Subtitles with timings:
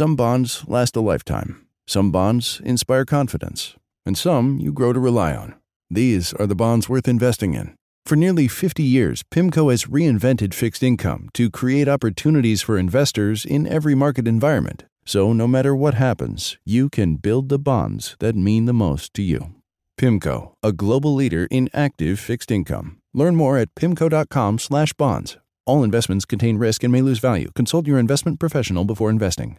[0.00, 3.74] Some bonds last a lifetime, some bonds inspire confidence,
[4.06, 5.56] and some you grow to rely on.
[5.90, 7.74] These are the bonds worth investing in.
[8.06, 13.66] For nearly 50 years, PIMCO has reinvented fixed income to create opportunities for investors in
[13.66, 14.84] every market environment.
[15.04, 19.22] So, no matter what happens, you can build the bonds that mean the most to
[19.22, 19.52] you.
[19.98, 22.96] PIMCO, a global leader in active fixed income.
[23.12, 25.36] Learn more at pimco.com/bonds.
[25.66, 27.50] All investments contain risk and may lose value.
[27.54, 29.58] Consult your investment professional before investing.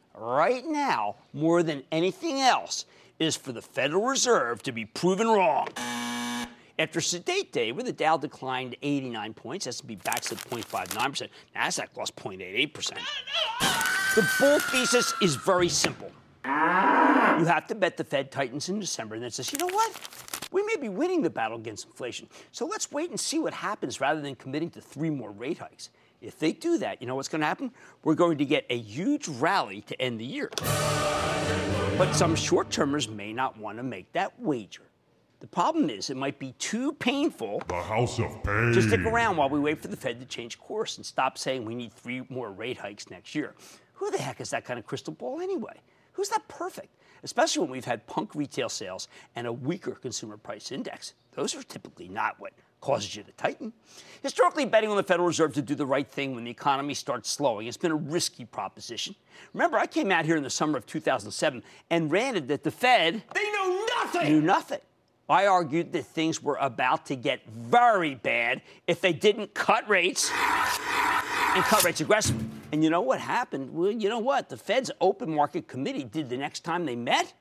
[0.21, 2.85] right now, more than anything else,
[3.19, 5.67] is for the Federal Reserve to be proven wrong.
[6.79, 12.97] After sedate day, where the Dow declined 89 points, S&P at 0.59%, Nasdaq lost 0.88%.
[14.15, 16.11] The bull thesis is very simple.
[16.43, 20.47] You have to bet the Fed tightens in December and then says, you know what?
[20.51, 22.27] We may be winning the battle against inflation.
[22.51, 25.89] So let's wait and see what happens rather than committing to three more rate hikes.
[26.21, 27.71] If they do that, you know what's going to happen?
[28.03, 30.51] We're going to get a huge rally to end the year.
[31.97, 34.83] But some short termers may not want to make that wager.
[35.39, 38.71] The problem is, it might be too painful The House of Pain.
[38.73, 41.65] to stick around while we wait for the Fed to change course and stop saying
[41.65, 43.55] we need three more rate hikes next year.
[43.93, 45.81] Who the heck is that kind of crystal ball anyway?
[46.13, 46.89] Who's that perfect?
[47.23, 51.13] Especially when we've had punk retail sales and a weaker consumer price index.
[51.31, 53.71] Those are typically not what causes you to tighten.
[54.21, 57.29] Historically, betting on the Federal Reserve to do the right thing when the economy starts
[57.29, 59.15] slowing has been a risky proposition.
[59.53, 63.23] Remember, I came out here in the summer of 2007 and ranted that the Fed
[63.33, 64.29] They know nothing.
[64.31, 64.79] knew nothing.
[65.29, 70.29] I argued that things were about to get very bad if they didn't cut rates
[70.29, 72.45] and cut rates aggressively.
[72.73, 73.73] And you know what happened?
[73.73, 74.49] Well, you know what?
[74.49, 77.33] The Fed's open market committee did the next time they met.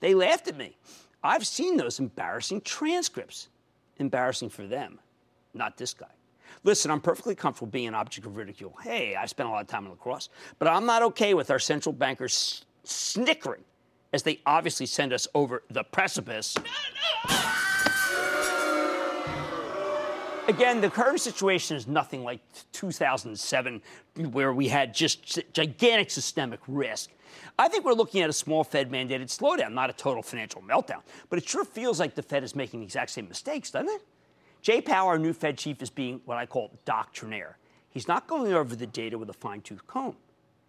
[0.00, 0.76] They laughed at me.
[1.22, 3.48] I've seen those embarrassing transcripts.
[3.98, 4.98] Embarrassing for them,
[5.52, 6.06] not this guy.
[6.62, 8.74] Listen, I'm perfectly comfortable being an object of ridicule.
[8.82, 10.28] Hey, I spent a lot of time in lacrosse,
[10.58, 13.64] but I'm not okay with our central bankers snickering
[14.12, 16.56] as they obviously send us over the precipice.
[20.46, 22.40] Again, the current situation is nothing like
[22.72, 23.80] 2007,
[24.30, 27.10] where we had just gigantic systemic risk.
[27.58, 31.02] I think we're looking at a small Fed mandated slowdown, not a total financial meltdown.
[31.28, 34.02] But it sure feels like the Fed is making the exact same mistakes, doesn't it?
[34.62, 37.58] Jay Powell, our new Fed chief, is being what I call doctrinaire.
[37.90, 40.16] He's not going over the data with a fine tooth comb.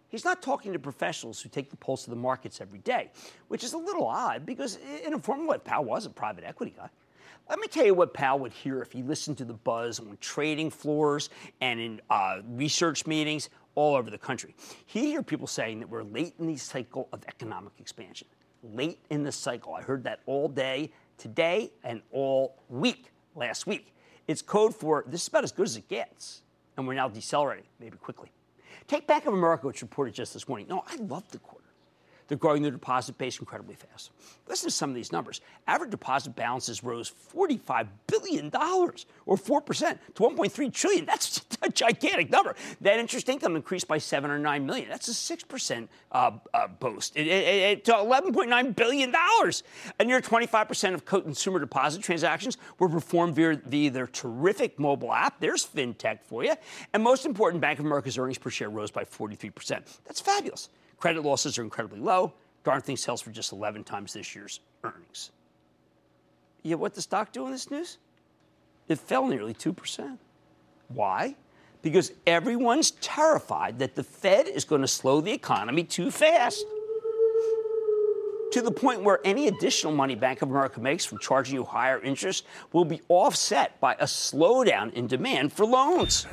[0.08, 3.10] He's not talking to professionals who take the pulse of the markets every day,
[3.48, 6.74] which is a little odd because, in a formal way, Powell was a private equity
[6.76, 6.88] guy.
[7.48, 10.18] Let me tell you what Powell would hear if he listened to the buzz on
[10.20, 14.56] trading floors and in uh, research meetings all over the country.
[14.86, 18.26] He'd hear people saying that we're late in the cycle of economic expansion.
[18.64, 19.74] Late in the cycle.
[19.74, 23.94] I heard that all day today and all week last week.
[24.26, 26.42] It's code for this is about as good as it gets,
[26.76, 28.32] and we're now decelerating, maybe quickly.
[28.88, 30.66] Take Bank of America, which reported just this morning.
[30.68, 31.55] No, I love the quarter.
[32.28, 34.10] They're growing their deposit base incredibly fast.
[34.48, 35.40] Listen to some of these numbers.
[35.66, 38.46] Average deposit balances rose $45 billion,
[39.26, 41.06] or 4%, to 1.3 trillion.
[41.06, 42.54] That's a gigantic number.
[42.80, 44.88] Net interest income increased by 7 or 9 million.
[44.88, 49.14] That's a 6% uh, uh, boost it, it, it, to $11.9 billion.
[49.98, 55.40] And near 25% of consumer deposit transactions were performed via, via their terrific mobile app.
[55.40, 56.54] There's fintech for you.
[56.92, 59.98] And most important, Bank of America's earnings per share rose by 43%.
[60.04, 60.68] That's fabulous.
[61.06, 62.32] Credit losses are incredibly low.
[62.64, 65.30] Darn sells for just 11 times this year's earnings.
[66.64, 67.98] Yet, what the stock do in this news?
[68.88, 70.18] It fell nearly 2%.
[70.88, 71.36] Why?
[71.80, 76.64] Because everyone's terrified that the Fed is going to slow the economy too fast.
[78.50, 82.02] To the point where any additional money Bank of America makes from charging you higher
[82.02, 86.26] interest will be offset by a slowdown in demand for loans.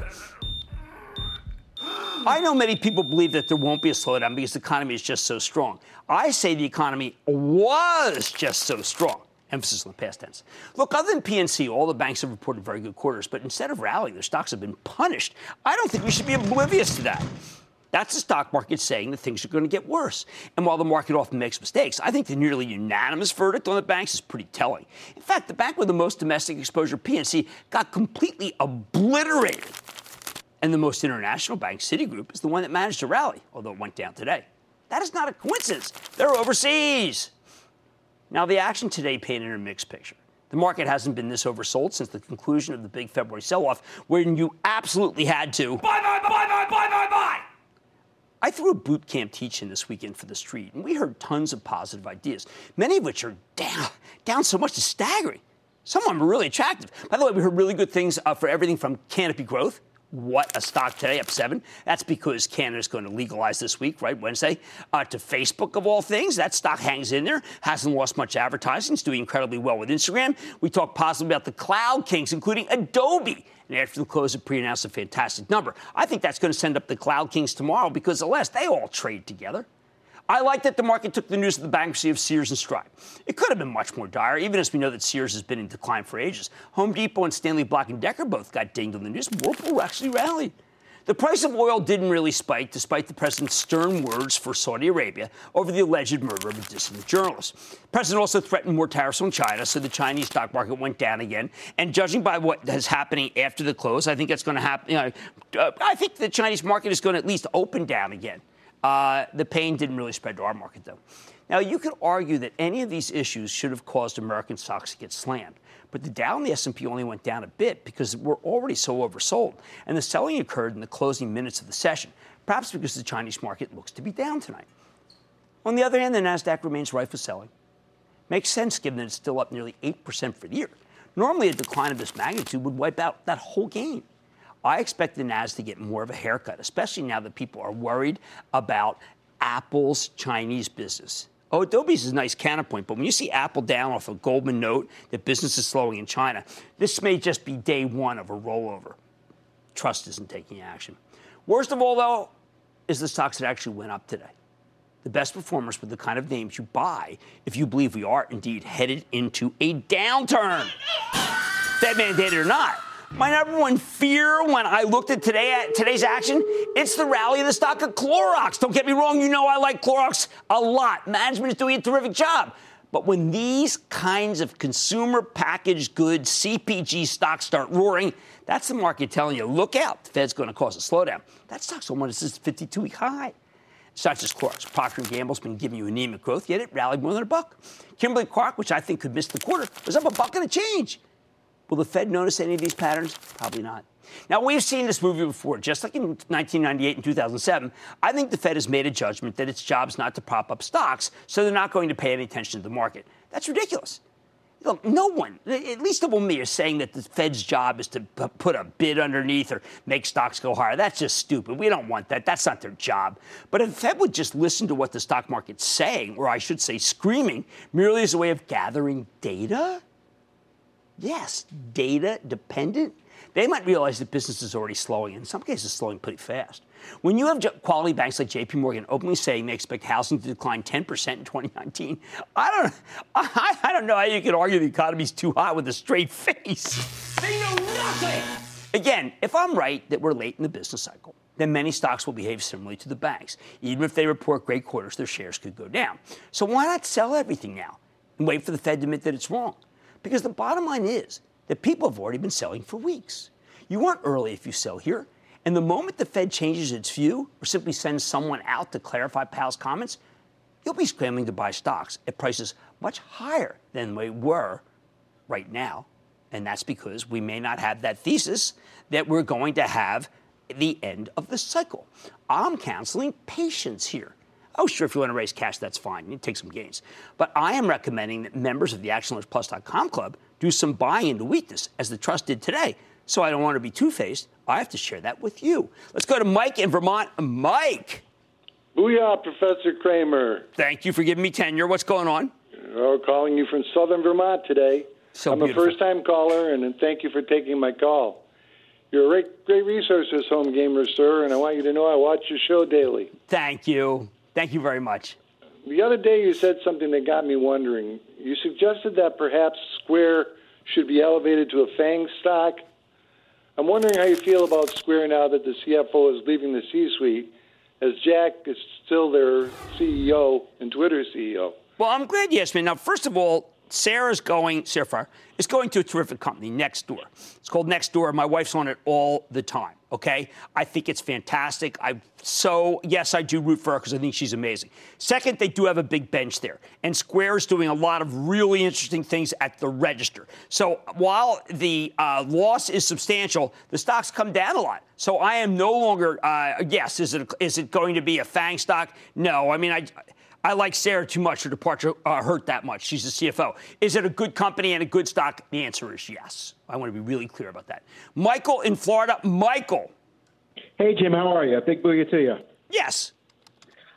[2.25, 5.01] I know many people believe that there won't be a slowdown because the economy is
[5.01, 5.79] just so strong.
[6.07, 9.21] I say the economy was just so strong.
[9.51, 10.43] Emphasis on the past tense.
[10.75, 13.79] Look, other than PNC, all the banks have reported very good quarters, but instead of
[13.79, 15.35] rallying, their stocks have been punished.
[15.65, 17.23] I don't think we should be oblivious to that.
[17.91, 20.25] That's the stock market saying that things are going to get worse.
[20.57, 23.83] And while the market often makes mistakes, I think the nearly unanimous verdict on the
[23.83, 24.87] banks is pretty telling.
[25.15, 29.65] In fact, the bank with the most domestic exposure, PNC, got completely obliterated
[30.63, 33.77] And the most international bank, Citigroup, is the one that managed to rally, although it
[33.77, 34.45] went down today.
[34.87, 35.91] That is not a coincidence.
[36.15, 37.31] They're overseas.
[38.31, 40.15] Now, the action today painted a mixed picture.
[40.51, 43.85] The market hasn't been this oversold since the conclusion of the big February sell off,
[44.07, 47.39] when you absolutely had to buy, buy, buy, buy, buy, buy, buy.
[48.41, 51.51] I threw a boot camp teach-in this weekend for the street, and we heard tons
[51.51, 53.89] of positive ideas, many of which are down,
[54.23, 55.41] down so much it's staggering.
[55.83, 56.89] Some of them are really attractive.
[57.09, 59.81] By the way, we heard really good things uh, for everything from canopy growth
[60.13, 61.61] what a stock today up seven.
[61.85, 64.17] That's because Canada's going to legalize this week, right?
[64.19, 64.59] Wednesday.
[64.93, 68.93] Uh, to Facebook of all things, that stock hangs in there, hasn't lost much advertising.
[68.93, 70.37] It's doing incredibly well with Instagram.
[70.61, 73.43] We talked positively about the cloud kings, including Adobe.
[73.69, 75.73] And after the close, it pre-announced a fantastic number.
[75.95, 78.87] I think that's going to send up the cloud kings tomorrow because, alas, they all
[78.87, 79.65] trade together.
[80.29, 82.87] I like that the market took the news of the bankruptcy of Sears and stride.
[83.25, 85.59] It could have been much more dire, even as we know that Sears has been
[85.59, 86.49] in decline for ages.
[86.71, 89.29] Home Depot and Stanley Black & Decker both got dinged on the news.
[89.29, 90.53] Whirlpool actually rallied.
[91.05, 95.29] The price of oil didn't really spike, despite the president's stern words for Saudi Arabia
[95.53, 97.57] over the alleged murder of a dissident journalist.
[97.71, 101.19] The president also threatened more tariffs on China, so the Chinese stock market went down
[101.19, 101.49] again.
[101.77, 104.91] And judging by what is happening after the close, I think that's going to happen.
[104.91, 105.11] You know,
[105.59, 108.39] uh, I think the Chinese market is going to at least open down again.
[108.83, 110.99] Uh, the pain didn't really spread to our market, though.
[111.49, 114.97] Now, you could argue that any of these issues should have caused American stocks to
[114.97, 115.55] get slammed,
[115.91, 119.07] but the Dow and the S&P only went down a bit because we're already so
[119.07, 122.11] oversold, and the selling occurred in the closing minutes of the session,
[122.45, 124.65] perhaps because the Chinese market looks to be down tonight.
[125.65, 127.49] On the other hand, the Nasdaq remains rife with selling.
[128.29, 130.69] Makes sense given that it's still up nearly 8% for the year.
[131.15, 134.03] Normally, a decline of this magnitude would wipe out that whole gain.
[134.63, 137.71] I expect the NAS to get more of a haircut, especially now that people are
[137.71, 138.19] worried
[138.53, 138.99] about
[139.41, 141.27] Apple's Chinese business.
[141.51, 144.59] Oh, Adobe's is a nice counterpoint, but when you see Apple down off a Goldman
[144.59, 146.43] note that business is slowing in China,
[146.79, 148.93] this may just be day one of a rollover.
[149.75, 150.97] Trust isn't taking action.
[151.45, 152.29] Worst of all, though,
[152.87, 154.31] is the stocks that actually went up today.
[155.03, 158.25] The best performers were the kind of names you buy if you believe we are
[158.29, 160.65] indeed headed into a downturn.
[161.79, 162.81] Fed mandated or not.
[163.15, 166.41] My number one fear when I looked at today at today's action,
[166.75, 168.59] it's the rally of the stock of Clorox.
[168.59, 171.07] Don't get me wrong, you know I like Clorox a lot.
[171.07, 172.55] Management is doing a terrific job.
[172.91, 178.13] But when these kinds of consumer packaged goods, CPG stocks start roaring,
[178.47, 181.21] that's the market telling you, look out, the Fed's going to cause a slowdown.
[181.49, 183.33] That stock's almost its 52-week high.
[183.91, 184.71] It's not just Clorox.
[184.73, 187.63] Procter & Gamble's been giving you anemic growth, yet it rallied more than a buck.
[187.99, 190.99] Kimberly-Clark, which I think could miss the quarter, was up a buck and a change.
[191.69, 193.17] Will the Fed notice any of these patterns?
[193.37, 193.85] Probably not.
[194.29, 195.57] Now, we've seen this movie before.
[195.57, 197.71] Just like in 1998 and 2007,
[198.01, 200.51] I think the Fed has made a judgment that its job is not to prop
[200.51, 203.07] up stocks, so they're not going to pay any attention to the market.
[203.31, 204.01] That's ridiculous.
[204.63, 207.99] Look, no one, at least of me, is saying that the Fed's job is to
[208.37, 210.77] put a bid underneath or make stocks go higher.
[210.77, 211.59] That's just stupid.
[211.59, 212.25] We don't want that.
[212.25, 213.19] That's not their job.
[213.51, 216.37] But if the Fed would just listen to what the stock market's saying, or I
[216.37, 217.43] should say screaming,
[217.73, 219.81] merely as a way of gathering data,
[221.03, 222.93] Yes, data dependent.
[223.33, 226.63] They might realize that business is already slowing, and in some cases, slowing pretty fast.
[227.01, 230.63] When you have quality banks like JP Morgan openly saying they expect housing to decline
[230.63, 230.77] 10%
[231.13, 231.99] in 2019,
[232.37, 232.73] I don't,
[233.15, 236.09] I, I don't know how you can argue the economy's too hot with a straight
[236.09, 237.15] face.
[237.19, 238.23] They know nothing.
[238.73, 242.13] Again, if I'm right that we're late in the business cycle, then many stocks will
[242.13, 243.35] behave similarly to the banks.
[243.61, 245.99] Even if they report great quarters, their shares could go down.
[246.31, 247.79] So why not sell everything now
[248.19, 249.55] and wait for the Fed to admit that it's wrong?
[250.03, 253.29] Because the bottom line is that people have already been selling for weeks.
[253.69, 255.07] You aren't early if you sell here.
[255.45, 259.25] And the moment the Fed changes its view or simply sends someone out to clarify
[259.25, 259.97] Powell's comments,
[260.63, 264.61] you'll be scrambling to buy stocks at prices much higher than they were
[265.27, 265.85] right now.
[266.31, 268.53] And that's because we may not have that thesis
[268.89, 270.09] that we're going to have
[270.57, 271.87] the end of the cycle.
[272.29, 274.15] I'm counseling patience here.
[274.55, 276.09] Oh, sure, if you want to raise cash, that's fine.
[276.09, 276.81] You take some gains.
[277.17, 281.69] But I am recommending that members of the ActionAlertsPlus.com club do some buying into weakness,
[281.79, 282.75] as the trust did today.
[283.05, 284.27] So I don't want to be two faced.
[284.47, 285.69] I have to share that with you.
[285.93, 287.09] Let's go to Mike in Vermont.
[287.19, 288.03] Mike.
[288.77, 290.45] Booyah, Professor Cramer.
[290.55, 291.67] Thank you for giving me tenure.
[291.67, 292.31] What's going on?
[292.75, 294.85] Oh, calling you from southern Vermont today.
[295.13, 295.63] So I'm beautiful.
[295.63, 298.23] a first time caller, and thank you for taking my call.
[298.91, 301.91] You're a great, great resource as home gamer, sir, and I want you to know
[301.91, 303.09] I watch your show daily.
[303.27, 304.09] Thank you.
[304.33, 305.17] Thank you very much.
[305.67, 307.99] The other day you said something that got me wondering.
[308.19, 310.27] You suggested that perhaps Square
[310.65, 312.55] should be elevated to a FANG stock.
[313.57, 316.93] I'm wondering how you feel about Square now that the CFO is leaving the C
[316.97, 317.33] suite,
[317.81, 319.47] as Jack is still their
[319.77, 321.53] CEO and Twitter CEO.
[321.77, 322.61] Well, I'm glad you asked me.
[322.61, 325.07] Now, first of all, Sarah's going, Sarah
[325.39, 327.05] is going to a terrific company, Nextdoor.
[327.37, 328.13] It's called Nextdoor.
[328.13, 329.73] My wife's on it all the time.
[329.91, 331.77] Okay, I think it's fantastic.
[331.81, 334.69] I so yes, I do root for her because I think she's amazing.
[334.97, 338.27] Second, they do have a big bench there, and Square is doing a lot of
[338.27, 340.27] really interesting things at the register.
[340.49, 344.83] So while the uh, loss is substantial, the stocks come down a lot.
[344.97, 346.99] So I am no longer uh, yes.
[346.99, 348.95] Is it is it going to be a Fang stock?
[349.15, 349.49] No.
[349.49, 349.85] I mean I.
[350.45, 351.43] I like Sarah too much.
[351.43, 352.85] Her departure uh, hurt that much.
[352.85, 353.55] She's the CFO.
[353.79, 355.41] Is it a good company and a good stock?
[355.51, 356.53] The answer is yes.
[356.67, 357.83] I want to be really clear about that.
[358.15, 359.19] Michael in Florida.
[359.23, 359.91] Michael.
[360.77, 361.13] Hey, Jim.
[361.13, 361.59] How are you?
[361.65, 362.35] Big booyah to you.
[362.69, 363.13] Yes.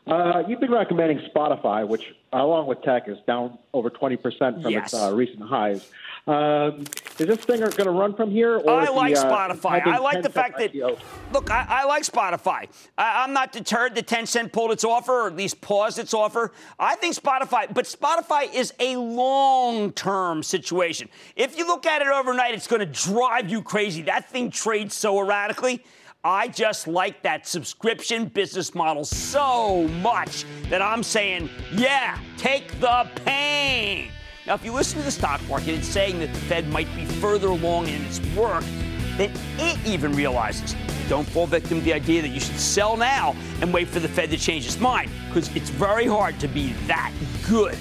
[0.07, 4.93] Uh, you've been recommending Spotify, which, along with tech, is down over 20% from Yes.
[4.93, 5.91] its uh, recent highs.
[6.27, 6.85] Um,
[7.19, 8.59] is this thing going to run from here?
[8.59, 9.87] Or I like the, uh, Spotify.
[9.87, 10.99] I like the fact that, IPO?
[11.33, 12.69] look, I, I like Spotify.
[12.99, 16.53] I, I'm not deterred that Tencent pulled its offer, or at least paused its offer.
[16.81, 21.09] I think Spotify, but Spotify is a long term situation.
[21.37, 24.03] If you look at it overnight, it's going to drive you crazy.
[24.03, 25.85] That thing trades so erratically.
[26.25, 33.09] I just like that subscription business model so much that I'm saying, yeah, take the
[33.25, 34.11] pain.
[34.47, 37.05] Now, if you listen to the stock market, it's saying that the Fed might be
[37.05, 38.63] further along in its work
[39.17, 40.77] than it even realizes.
[41.09, 44.07] Don't fall victim to the idea that you should sell now and wait for the
[44.07, 47.13] Fed to change its mind, because it's very hard to be that
[47.49, 47.77] good.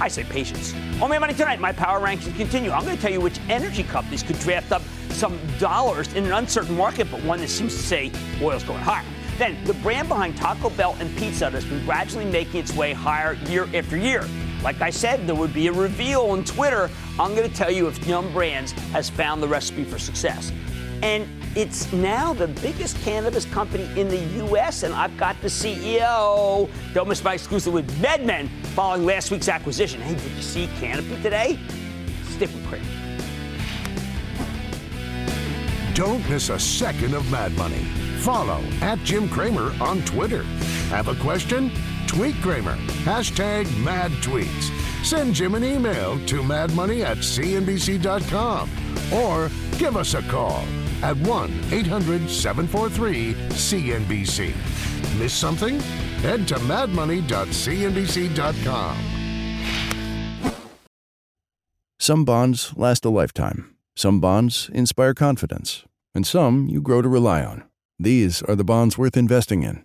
[0.00, 0.72] I say patience.
[1.02, 2.70] On my money tonight, my power rankings continue.
[2.70, 4.80] I'm going to tell you which energy companies could draft up
[5.10, 9.04] some dollars in an uncertain market, but one that seems to say oil's going higher.
[9.36, 12.94] Then, the brand behind Taco Bell and Pizza Hut has been gradually making its way
[12.94, 14.26] higher year after year.
[14.66, 16.90] Like I said, there would be a reveal on Twitter.
[17.20, 20.50] I'm going to tell you if Yum Brands has found the recipe for success.
[21.02, 24.18] And it's now the biggest cannabis company in the
[24.48, 26.68] U.S., and I've got the CEO.
[26.94, 30.00] Don't miss my exclusive with MedMen following last week's acquisition.
[30.00, 31.60] Hey, did you see Canopy today?
[32.24, 32.82] Stick with Craig.
[35.94, 37.84] Don't miss a second of Mad Money.
[38.18, 40.42] Follow at Jim Cramer on Twitter.
[40.88, 41.70] Have a question?
[42.16, 42.76] Tweet Cramer.
[43.04, 44.72] Hashtag mad tweets.
[45.04, 48.70] Send Jim an email to madmoney at cnbc.com
[49.12, 50.64] or give us a call
[51.02, 54.54] at 1 800 743 CNBC.
[55.18, 55.78] Miss something?
[56.22, 58.96] Head to madmoney.cnbc.com.
[61.98, 63.76] Some bonds last a lifetime.
[63.94, 65.84] Some bonds inspire confidence.
[66.14, 67.64] And some you grow to rely on.
[67.98, 69.84] These are the bonds worth investing in.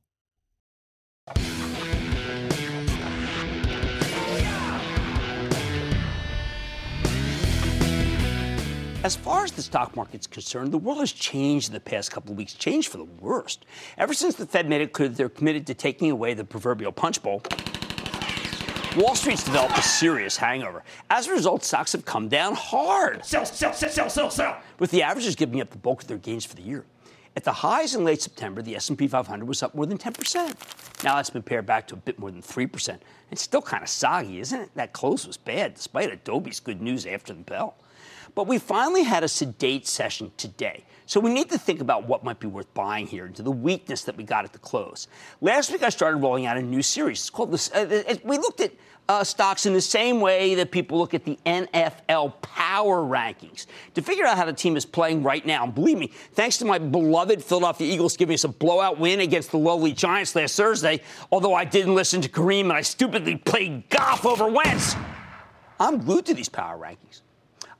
[9.03, 12.33] As far as the stock market's concerned, the world has changed in the past couple
[12.33, 13.65] of weeks, changed for the worst.
[13.97, 16.91] Ever since the Fed made it clear that they're committed to taking away the proverbial
[16.91, 17.41] punch bowl,
[18.95, 20.83] Wall Street's developed a serious hangover.
[21.09, 23.25] As a result, stocks have come down hard.
[23.25, 24.57] Sell, sell, sell, sell, sell, sell.
[24.77, 26.85] With the averages giving up the bulk of their gains for the year.
[27.35, 31.03] At the highs in late September, the S&P 500 was up more than 10%.
[31.03, 32.99] Now that's been pared back to a bit more than 3%.
[33.31, 34.69] It's still kind of soggy, isn't it?
[34.75, 37.77] That close was bad, despite Adobe's good news after the bell.
[38.35, 40.85] But we finally had a sedate session today.
[41.05, 44.03] So we need to think about what might be worth buying here into the weakness
[44.05, 45.07] that we got at the close.
[45.41, 47.19] Last week I started rolling out a new series.
[47.19, 47.53] It's called.
[47.73, 47.85] Uh,
[48.23, 48.71] we looked at
[49.09, 54.01] uh, stocks in the same way that people look at the NFL power rankings to
[54.01, 55.65] figure out how the team is playing right now.
[55.65, 59.51] And believe me, thanks to my beloved Philadelphia Eagles giving us a blowout win against
[59.51, 63.89] the lowly Giants last Thursday, although I didn't listen to Kareem and I stupidly played
[63.89, 64.95] golf over Wentz,
[65.77, 67.21] I'm glued to these power rankings.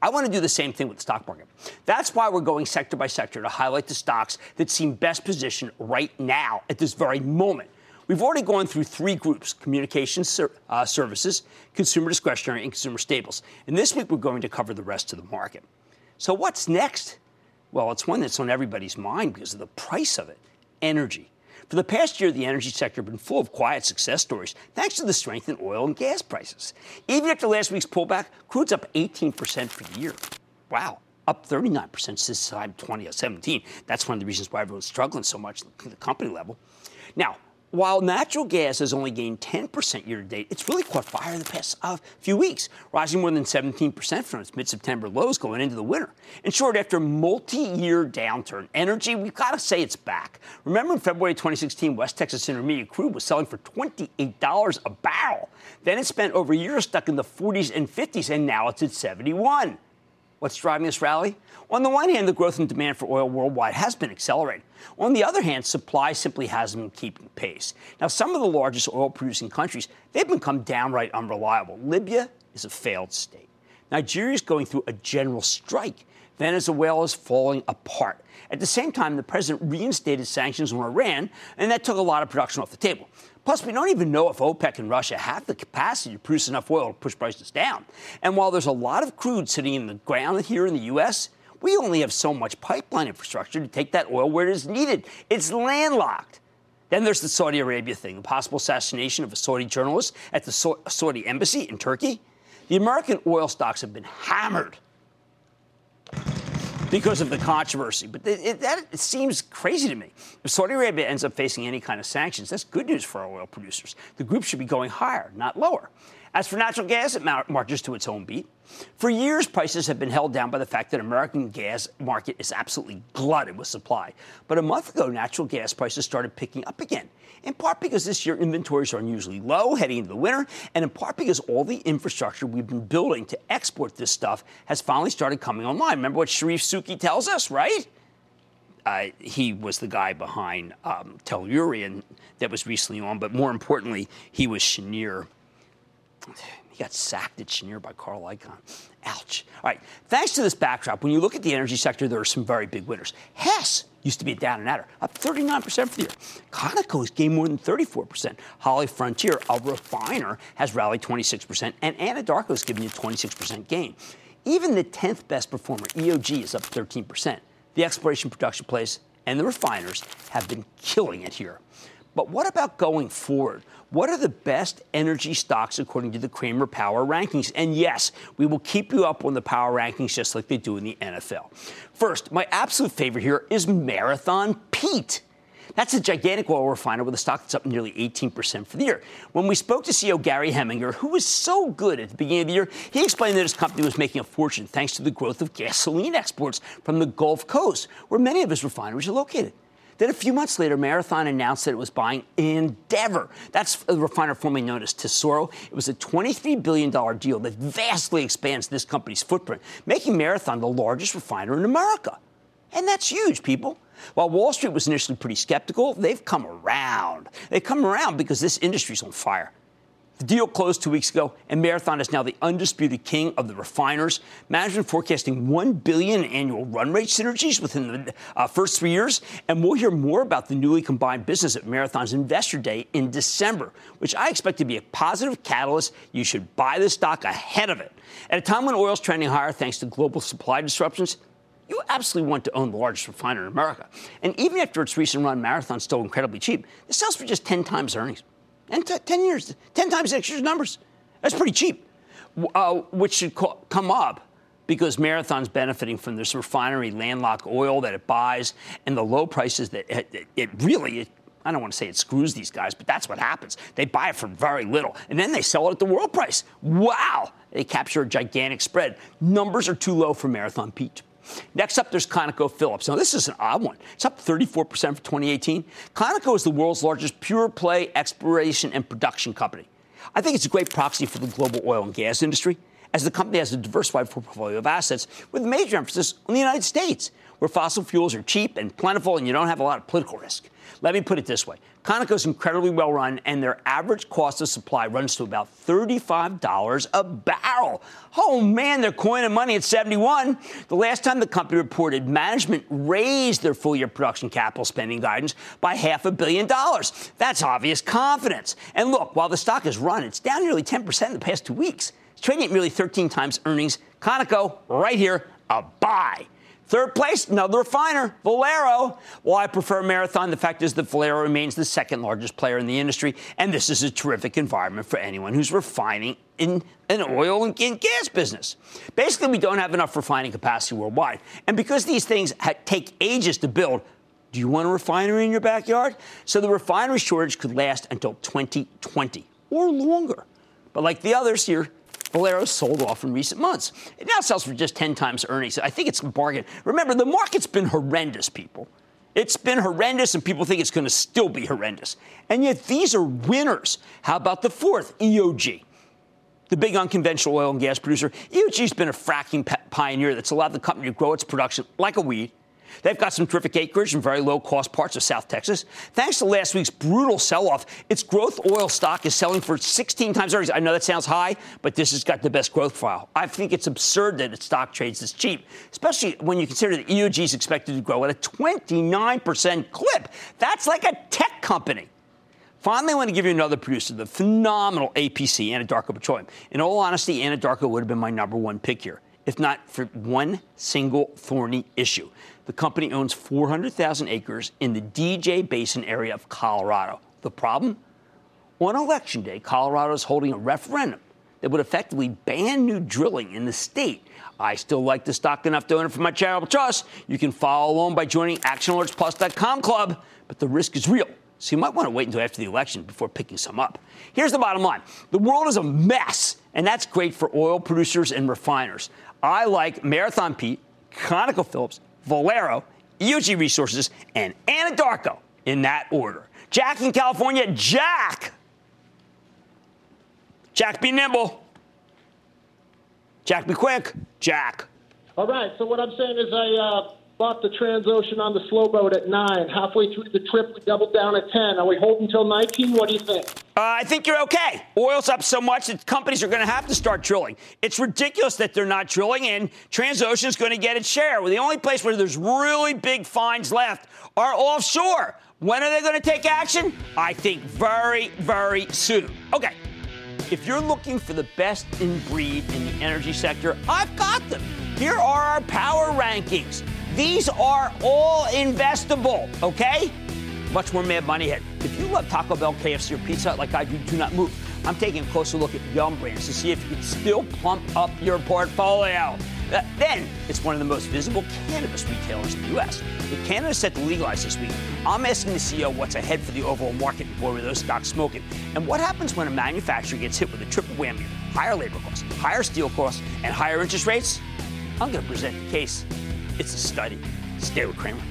[0.02, 1.48] I want to do the same thing with the stock market.
[1.86, 5.72] That's why we're going sector by sector to highlight the stocks that seem best positioned
[5.80, 7.70] right now at this very moment.
[8.08, 10.24] We've already gone through three groups communication
[10.70, 11.44] uh, services,
[11.76, 13.44] consumer discretionary, and consumer staples.
[13.68, 15.64] And this week we're going to cover the rest of the market.
[16.18, 17.20] So, what's next?
[17.72, 20.38] Well, it's one that's on everybody's mind because of the price of it
[20.82, 21.30] energy.
[21.72, 24.96] For the past year, the energy sector has been full of quiet success stories thanks
[24.96, 26.74] to the strength in oil and gas prices.
[27.08, 30.14] Even after last week's pullback, crude's up 18% for the year.
[30.70, 31.00] Wow,
[31.30, 33.64] up 39% since this time 2017.
[33.88, 36.58] That's one of the reasons why everyone's struggling so much at the company level.
[37.16, 37.38] Now,
[37.72, 41.40] while natural gas has only gained 10% year to date, it's really caught fire in
[41.40, 45.62] the past uh, few weeks, rising more than 17% from its mid September lows going
[45.62, 46.10] into the winter.
[46.44, 50.40] In short, after a multi year downturn, energy, we've got to say it's back.
[50.66, 55.50] Remember in February 2016, West Texas Intermediate crude was selling for $28 a barrel.
[55.84, 58.84] Then it spent over a year stuck in the 40s and 50s, and now it's
[58.84, 59.78] at 71.
[60.42, 61.36] What's driving this rally?
[61.70, 64.64] On the one hand, the growth in demand for oil worldwide has been accelerating.
[64.98, 67.76] On the other hand, supply simply hasn't been keeping pace.
[68.02, 71.78] Now, some of the largest oil producing countries, they've become downright unreliable.
[71.84, 73.50] Libya is a failed state.
[73.92, 76.08] Nigeria is going through a general strike.
[76.40, 78.26] Venezuela is falling apart.
[78.50, 81.30] At the same time, the president reinstated sanctions on Iran,
[81.60, 83.08] and that took a lot of production off the table.
[83.44, 86.70] Plus, we don't even know if OPEC and Russia have the capacity to produce enough
[86.70, 87.86] oil to push prices down.
[88.22, 91.30] And while there's a lot of crude sitting in the ground here in the U.S.,
[91.62, 95.06] we only have so much pipeline infrastructure to take that oil where it is needed.
[95.30, 96.40] It's landlocked.
[96.90, 100.52] Then there's the Saudi Arabia thing, the possible assassination of a Saudi journalist at the
[100.52, 102.22] Saudi embassy in Turkey.
[102.68, 104.78] The American oil stocks have been hammered
[106.92, 108.06] because of the controversy.
[108.06, 110.12] But it, it, that seems crazy to me.
[110.44, 113.28] If Saudi Arabia ends up facing any kind of sanctions, that's good news for our
[113.28, 113.96] oil producers.
[114.18, 115.90] The group should be going higher, not lower.
[116.34, 118.48] As for natural gas, it marches to its own beat.
[118.98, 122.54] For years, prices have been held down by the fact that American gas market is
[122.54, 124.14] absolutely glutted with supply.
[124.48, 127.10] But a month ago, natural gas prices started picking up again.
[127.44, 130.90] In part because this year inventories are unusually low heading into the winter, and in
[130.90, 135.42] part because all the infrastructure we've been building to export this stuff has finally started
[135.42, 135.98] coming online.
[135.98, 137.88] Remember what Charif Souki tells us, right?
[138.86, 142.04] Uh, he was the guy behind um, Tellurian
[142.40, 145.28] that was recently on, but more importantly, he was Cheniere
[146.70, 148.58] he got sacked at Cheniere by Carl Icahn.
[149.06, 149.46] Ouch.
[149.64, 149.80] All right.
[150.08, 152.66] Thanks to this backdrop, when you look at the energy sector, there are some very
[152.66, 153.14] big winners.
[153.34, 156.10] Hess used to be a down and outer, up 39% for the year.
[156.52, 158.36] Conoco has gained more than 34%.
[158.60, 163.96] Holly Frontier, a refiner, has rallied 26%, and Anadarko has given you a 26% gain.
[164.44, 167.40] Even the 10th best performer, EOG, is up 13%.
[167.76, 171.60] The exploration production plays and the refiners have been killing it here.
[172.16, 173.64] But what about going forward?
[173.90, 177.52] What are the best energy stocks according to the Cramer Power Rankings?
[177.56, 180.78] And yes, we will keep you up on the power rankings just like they do
[180.78, 181.54] in the NFL.
[181.94, 185.24] First, my absolute favorite here is Marathon Pete.
[185.76, 189.02] That's a gigantic oil refiner with a stock that's up nearly 18% for the year.
[189.32, 192.48] When we spoke to CEO Gary Heminger, who was so good at the beginning of
[192.48, 195.42] the year, he explained that his company was making a fortune thanks to the growth
[195.42, 199.54] of gasoline exports from the Gulf Coast, where many of his refineries are located.
[200.02, 203.30] Then a few months later, Marathon announced that it was buying Andeavor.
[203.52, 205.52] That's a refiner formerly known as Tesoro.
[205.66, 210.68] It was a $23 billion deal that vastly expands this company's footprint, making Marathon the
[210.68, 212.18] largest refiner in America.
[212.74, 213.78] And that's huge, people.
[214.16, 217.30] While Wall Street was initially pretty skeptical, they've come around.
[217.52, 219.52] They've come around because this industry's on fire.
[220.22, 223.56] The deal closed two weeks ago, and Marathon is now the undisputed king of the
[223.56, 224.20] refiners.
[224.50, 229.64] Management forecasting one billion annual run rate synergies within the uh, first three years, and
[229.64, 234.14] we'll hear more about the newly combined business at Marathon's Investor Day in December, which
[234.14, 235.92] I expect to be a positive catalyst.
[236.12, 237.92] You should buy the stock ahead of it.
[238.30, 241.18] At a time when oil's trending higher thanks to global supply disruptions,
[241.68, 243.90] you absolutely want to own the largest refiner in America.
[244.22, 246.68] And even after its recent run, Marathon's still incredibly cheap.
[246.88, 248.22] It sells for just 10 times earnings
[248.72, 250.80] and t- 10 years, 10 times next year's numbers.
[251.22, 251.88] That's pretty cheap,
[252.56, 254.28] uh, which should co- come up
[254.66, 258.54] because Marathon's benefiting from this refinery landlocked oil that it buys
[258.86, 261.10] and the low prices that it, it really, it,
[261.44, 263.58] I don't want to say it screws these guys, but that's what happens.
[263.76, 266.44] They buy it for very little and then they sell it at the world price.
[266.62, 267.34] Wow!
[267.52, 268.98] They capture a gigantic spread.
[269.20, 271.02] Numbers are too low for Marathon Pete.
[271.56, 272.88] Next up, there's ConocoPhillips.
[272.88, 273.78] Now, this is an odd one.
[273.94, 275.64] It's up 34% for 2018.
[275.96, 279.68] Conoco is the world's largest pure play exploration and production company.
[280.16, 282.58] I think it's a great proxy for the global oil and gas industry,
[282.94, 286.64] as the company has a diversified portfolio of assets with major emphasis on the United
[286.64, 289.88] States, where fossil fuels are cheap and plentiful and you don't have a lot of
[289.88, 290.50] political risk.
[290.82, 294.42] Let me put it this way Conoco is incredibly well run, and their average cost
[294.42, 297.82] of supply runs to about $35 a barrel.
[298.18, 300.38] Oh man, they're coining money at 71.
[300.68, 305.36] The last time the company reported, management raised their full year production capital spending guidance
[305.60, 307.12] by half a billion dollars.
[307.18, 308.56] That's obvious confidence.
[308.76, 311.54] And look, while the stock has run, it's down nearly 10% in the past two
[311.54, 311.94] weeks.
[312.12, 313.80] It's trading at nearly 13 times earnings.
[314.00, 316.28] Conoco, right here, a buy.
[316.72, 318.98] Third place, another refiner, Valero.
[319.24, 322.66] While I prefer Marathon, the fact is that Valero remains the second largest player in
[322.66, 327.44] the industry, and this is a terrific environment for anyone who's refining in an oil
[327.44, 328.56] and gas business.
[328.96, 331.20] Basically, we don't have enough refining capacity worldwide.
[331.46, 332.32] And because these things
[332.64, 333.82] take ages to build,
[334.32, 335.96] Do you want a refinery in your backyard?
[336.26, 340.26] So the refinery shortage could last until 2020 or longer.
[340.74, 341.68] But like the others here,
[342.12, 343.72] Valero sold off in recent months.
[343.98, 345.58] It now sells for just 10 times earnings.
[345.58, 346.46] I think it's a bargain.
[346.66, 348.68] Remember, the market's been horrendous, people.
[349.14, 351.98] It's been horrendous, and people think it's going to still be horrendous.
[352.30, 353.78] And yet, these are winners.
[354.02, 355.64] How about the fourth, EOG?
[356.50, 358.10] The big unconventional oil and gas producer.
[358.10, 362.02] EOG's been a fracking pioneer that's allowed the company to grow its production like a
[362.02, 362.32] weed
[362.82, 365.66] They've got some terrific acreage in very low cost parts of South Texas.
[365.94, 370.14] Thanks to last week's brutal sell off, its growth oil stock is selling for 16
[370.14, 370.50] times earnings.
[370.50, 373.10] I know that sounds high, but this has got the best growth file.
[373.16, 376.88] I think it's absurd that its stock trades this cheap, especially when you consider that
[376.88, 380.08] EOG is expected to grow at a 29% clip.
[380.40, 381.88] That's like a tech company.
[382.62, 386.28] Finally, I want to give you another producer, the phenomenal APC, Anadarko Petroleum.
[386.52, 389.86] In all honesty, Anadarko would have been my number one pick here, if not for
[389.86, 392.10] one single thorny issue.
[392.46, 397.00] The company owns 400,000 acres in the DJ Basin area of Colorado.
[397.22, 397.78] The problem?
[398.60, 401.00] On election day, Colorado is holding a referendum
[401.42, 404.08] that would effectively ban new drilling in the state.
[404.40, 406.86] I still like the stock enough to own it for my charitable trust.
[407.08, 411.08] You can follow along by joining ActionAlertsPlus.com club, but the risk is real.
[411.40, 413.80] So you might want to wait until after the election before picking some up.
[414.14, 418.12] Here's the bottom line the world is a mess, and that's great for oil producers
[418.12, 418.92] and refiners.
[419.24, 420.60] I like Marathon Pete,
[420.92, 422.64] ConocoPhillips, Valero,
[423.00, 426.28] EOG Resources, and Anadarko in that order.
[426.50, 428.34] Jack in California, Jack.
[430.54, 431.44] Jack, be nimble.
[433.24, 433.94] Jack, be quick.
[434.20, 434.66] Jack.
[435.18, 435.52] All right.
[435.58, 439.08] So what I'm saying is I uh, bought the Transocean on the slow boat at
[439.08, 439.48] nine.
[439.48, 441.60] Halfway through the trip, we doubled down at ten.
[441.60, 442.74] Are we holding until 19?
[442.74, 443.28] What do you think?
[443.56, 444.64] Uh, I think you're okay.
[444.76, 447.38] Oil's up so much that companies are going to have to start drilling.
[447.62, 451.22] It's ridiculous that they're not drilling, and Transocean's going to get its share.
[451.22, 455.16] Well, the only place where there's really big finds left are offshore.
[455.38, 456.74] When are they going to take action?
[456.98, 459.12] I think very, very soon.
[459.32, 459.54] Okay.
[460.32, 464.42] If you're looking for the best in breed in the energy sector, I've got them.
[464.78, 466.64] Here are our power rankings.
[466.96, 469.92] These are all investable, okay?
[470.52, 471.42] Much more Mad Money ahead.
[471.62, 474.34] If you love Taco Bell, KFC, or Pizza Hut like I do, do not move.
[474.66, 477.64] I'm taking a closer look at Yum Brands to see if you can still pump
[477.78, 479.18] up your portfolio.
[479.54, 482.82] Uh, then, it's one of the most visible cannabis retailers in the U.S.
[483.10, 484.52] With Canada set to legalize this week,
[484.86, 488.24] I'm asking the CEO what's ahead for the overall market before those stocks smoking.
[488.56, 492.02] And what happens when a manufacturer gets hit with a triple whammy higher labor costs,
[492.18, 494.20] higher steel costs, and higher interest rates?
[494.82, 495.86] I'm going to present the case.
[496.42, 496.98] It's a study.
[497.38, 498.02] Stay with Cramer.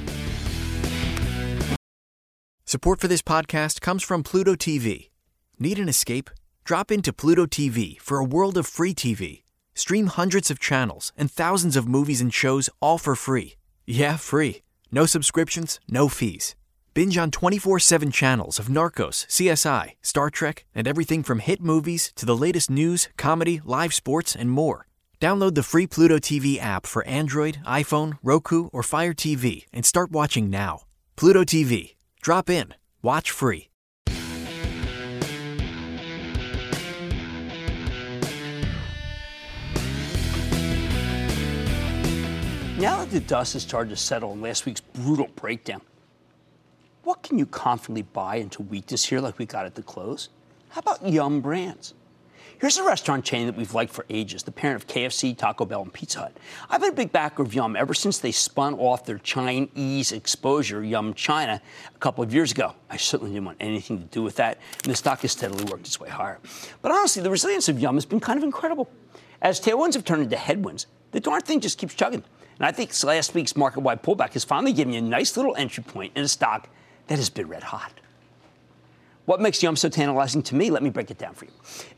[2.64, 5.08] Support for this podcast comes from Pluto TV.
[5.58, 6.30] Need an escape?
[6.62, 9.42] Drop into Pluto TV for a world of free TV.
[9.74, 13.56] Stream hundreds of channels and thousands of movies and shows all for free.
[13.84, 14.62] Yeah, free.
[14.92, 16.54] No subscriptions, no fees.
[16.94, 22.12] Binge on 24 7 channels of Narcos, CSI, Star Trek, and everything from hit movies
[22.14, 24.86] to the latest news, comedy, live sports, and more.
[25.20, 30.10] Download the free Pluto TV app for Android, iPhone, Roku, or Fire TV and start
[30.10, 30.84] watching now.
[31.14, 31.96] Pluto TV.
[32.22, 32.72] Drop in.
[33.02, 33.68] Watch free.
[42.78, 45.82] Now that the dust has started to settle in last week's brutal breakdown,
[47.04, 50.30] what can you confidently buy into weakness here like we got at the close?
[50.70, 51.92] How about Yum Brands?
[52.60, 55.80] Here's a restaurant chain that we've liked for ages, the parent of KFC, Taco Bell,
[55.80, 56.36] and Pizza Hut.
[56.68, 60.84] I've been a big backer of Yum ever since they spun off their Chinese exposure,
[60.84, 61.62] Yum China,
[61.94, 62.74] a couple of years ago.
[62.90, 65.86] I certainly didn't want anything to do with that, and the stock has steadily worked
[65.86, 66.38] its way higher.
[66.82, 68.90] But honestly, the resilience of Yum has been kind of incredible.
[69.40, 72.24] As tailwinds have turned into headwinds, the darn thing just keeps chugging.
[72.58, 75.56] And I think last week's market wide pullback has finally given you a nice little
[75.56, 76.68] entry point in a stock
[77.06, 77.99] that has been red hot.
[79.30, 80.72] What makes Yum so tantalizing to me?
[80.72, 81.52] Let me break it down for you.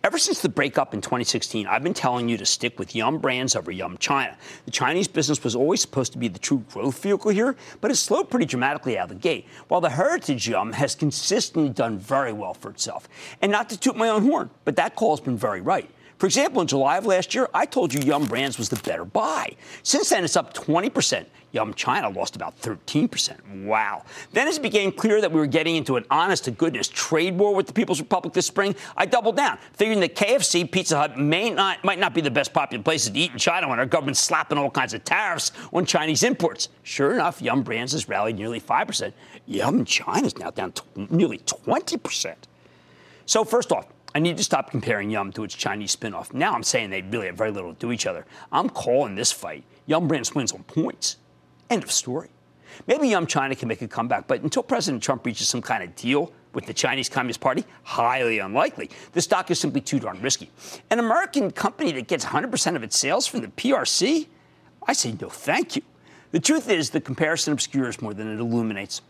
[0.05, 3.57] Ever since the breakup in 2016, I've been telling you to stick with Yum brands
[3.57, 4.37] over Yum China.
[4.67, 7.95] The Chinese business was always supposed to be the true growth vehicle here, but it
[7.95, 12.35] slowed pretty dramatically out of the gate, while the heritage Yum has consistently done very
[12.35, 13.09] well for itself.
[13.41, 15.91] And not to toot my own horn, but that call has been very right.
[16.23, 19.05] For example, in July of last year, I told you Yum Brands was the better
[19.05, 19.57] buy.
[19.83, 21.27] Since then, it's up 20%.
[21.51, 23.65] Yum China lost about 13%.
[23.65, 24.05] Wow.
[24.31, 27.37] Then, as it became clear that we were getting into an honest to goodness trade
[27.37, 31.19] war with the People's Republic this spring, I doubled down, figuring that KFC, Pizza Hut
[31.19, 33.87] may not, might not be the best popular places to eat in China when our
[33.87, 36.69] government's slapping all kinds of tariffs on Chinese imports.
[36.85, 39.13] Sure enough, Yum Brands has rallied nearly 5%.
[39.47, 42.37] Yum China is now down t- nearly 20%.
[43.27, 46.35] So, first off, I need to stop comparing Yum to its Chinese spinoff.
[46.35, 48.27] Now I'm saying they really have very little to do each other.
[48.51, 49.65] I'm calling this fight.
[49.87, 51.17] Yum Brands wins on points.
[51.71, 52.29] End of story.
[52.87, 55.95] Maybe Yum China can make a comeback, but until President Trump reaches some kind of
[55.95, 58.91] deal with the Chinese Communist Party, highly unlikely.
[59.13, 60.51] The stock is simply too darn risky.
[60.91, 64.27] An American company that gets 100% of its sales from the PRC?
[64.87, 65.83] I say no thank you.
[66.33, 69.03] The truth is, the comparison obscures more than it illuminates.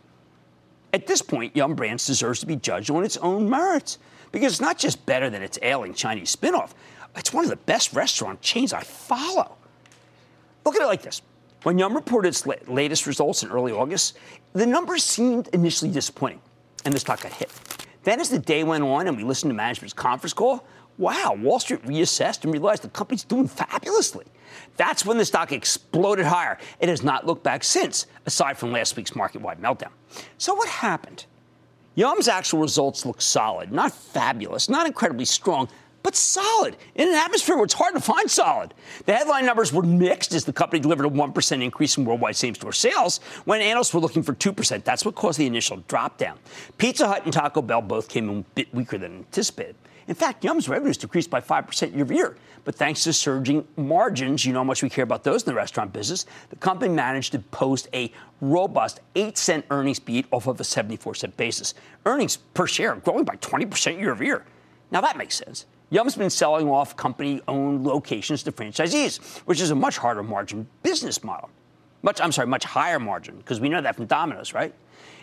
[0.92, 3.98] At this point, Yum Brands deserves to be judged on its own merits
[4.32, 6.72] because it's not just better than its ailing Chinese spinoff,
[7.16, 9.56] it's one of the best restaurant chains I follow.
[10.64, 11.22] Look at it like this.
[11.62, 14.18] When Yum reported its latest results in early August,
[14.52, 16.40] the numbers seemed initially disappointing,
[16.84, 17.50] and the stock got hit.
[18.02, 20.66] Then, as the day went on and we listened to management's conference call,
[20.98, 24.26] wow, Wall Street reassessed and realized the company's doing fabulously.
[24.76, 26.58] That's when the stock exploded higher.
[26.80, 29.92] It has not looked back since, aside from last week's market wide meltdown.
[30.38, 31.26] So, what happened?
[31.94, 35.68] Yum's actual results look solid, not fabulous, not incredibly strong,
[36.02, 38.74] but solid in an atmosphere where it's hard to find solid.
[39.06, 42.54] The headline numbers were mixed as the company delivered a 1% increase in worldwide same
[42.54, 44.84] store sales when analysts were looking for 2%.
[44.84, 46.38] That's what caused the initial drop down.
[46.78, 49.76] Pizza Hut and Taco Bell both came in a bit weaker than anticipated.
[50.08, 52.36] In fact, Yum's revenues decreased by 5% year over year.
[52.64, 55.54] But thanks to surging margins, you know how much we care about those in the
[55.54, 60.60] restaurant business, the company managed to post a robust 8 cent earnings beat off of
[60.60, 61.74] a 74 cent basis.
[62.06, 64.44] Earnings per share growing by 20% year over year.
[64.90, 65.66] Now that makes sense.
[65.90, 70.66] Yum's been selling off company owned locations to franchisees, which is a much harder margin
[70.82, 71.50] business model.
[72.02, 74.74] Much, I'm sorry, much higher margin, because we know that from Domino's, right?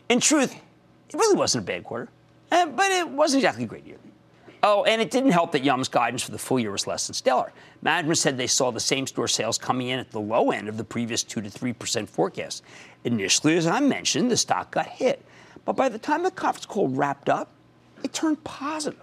[0.09, 2.09] In truth, it really wasn't a bad quarter,
[2.51, 3.97] eh, but it wasn't exactly a great year.
[4.61, 7.13] Oh, and it didn't help that Yum's guidance for the full year was less than
[7.13, 7.53] stellar.
[7.81, 10.75] Management said they saw the same store sales coming in at the low end of
[10.75, 12.63] the previous 2 to 3% forecast.
[13.05, 15.23] Initially, as I mentioned, the stock got hit.
[15.63, 17.49] But by the time the conference call wrapped up,
[18.03, 18.99] it turned positive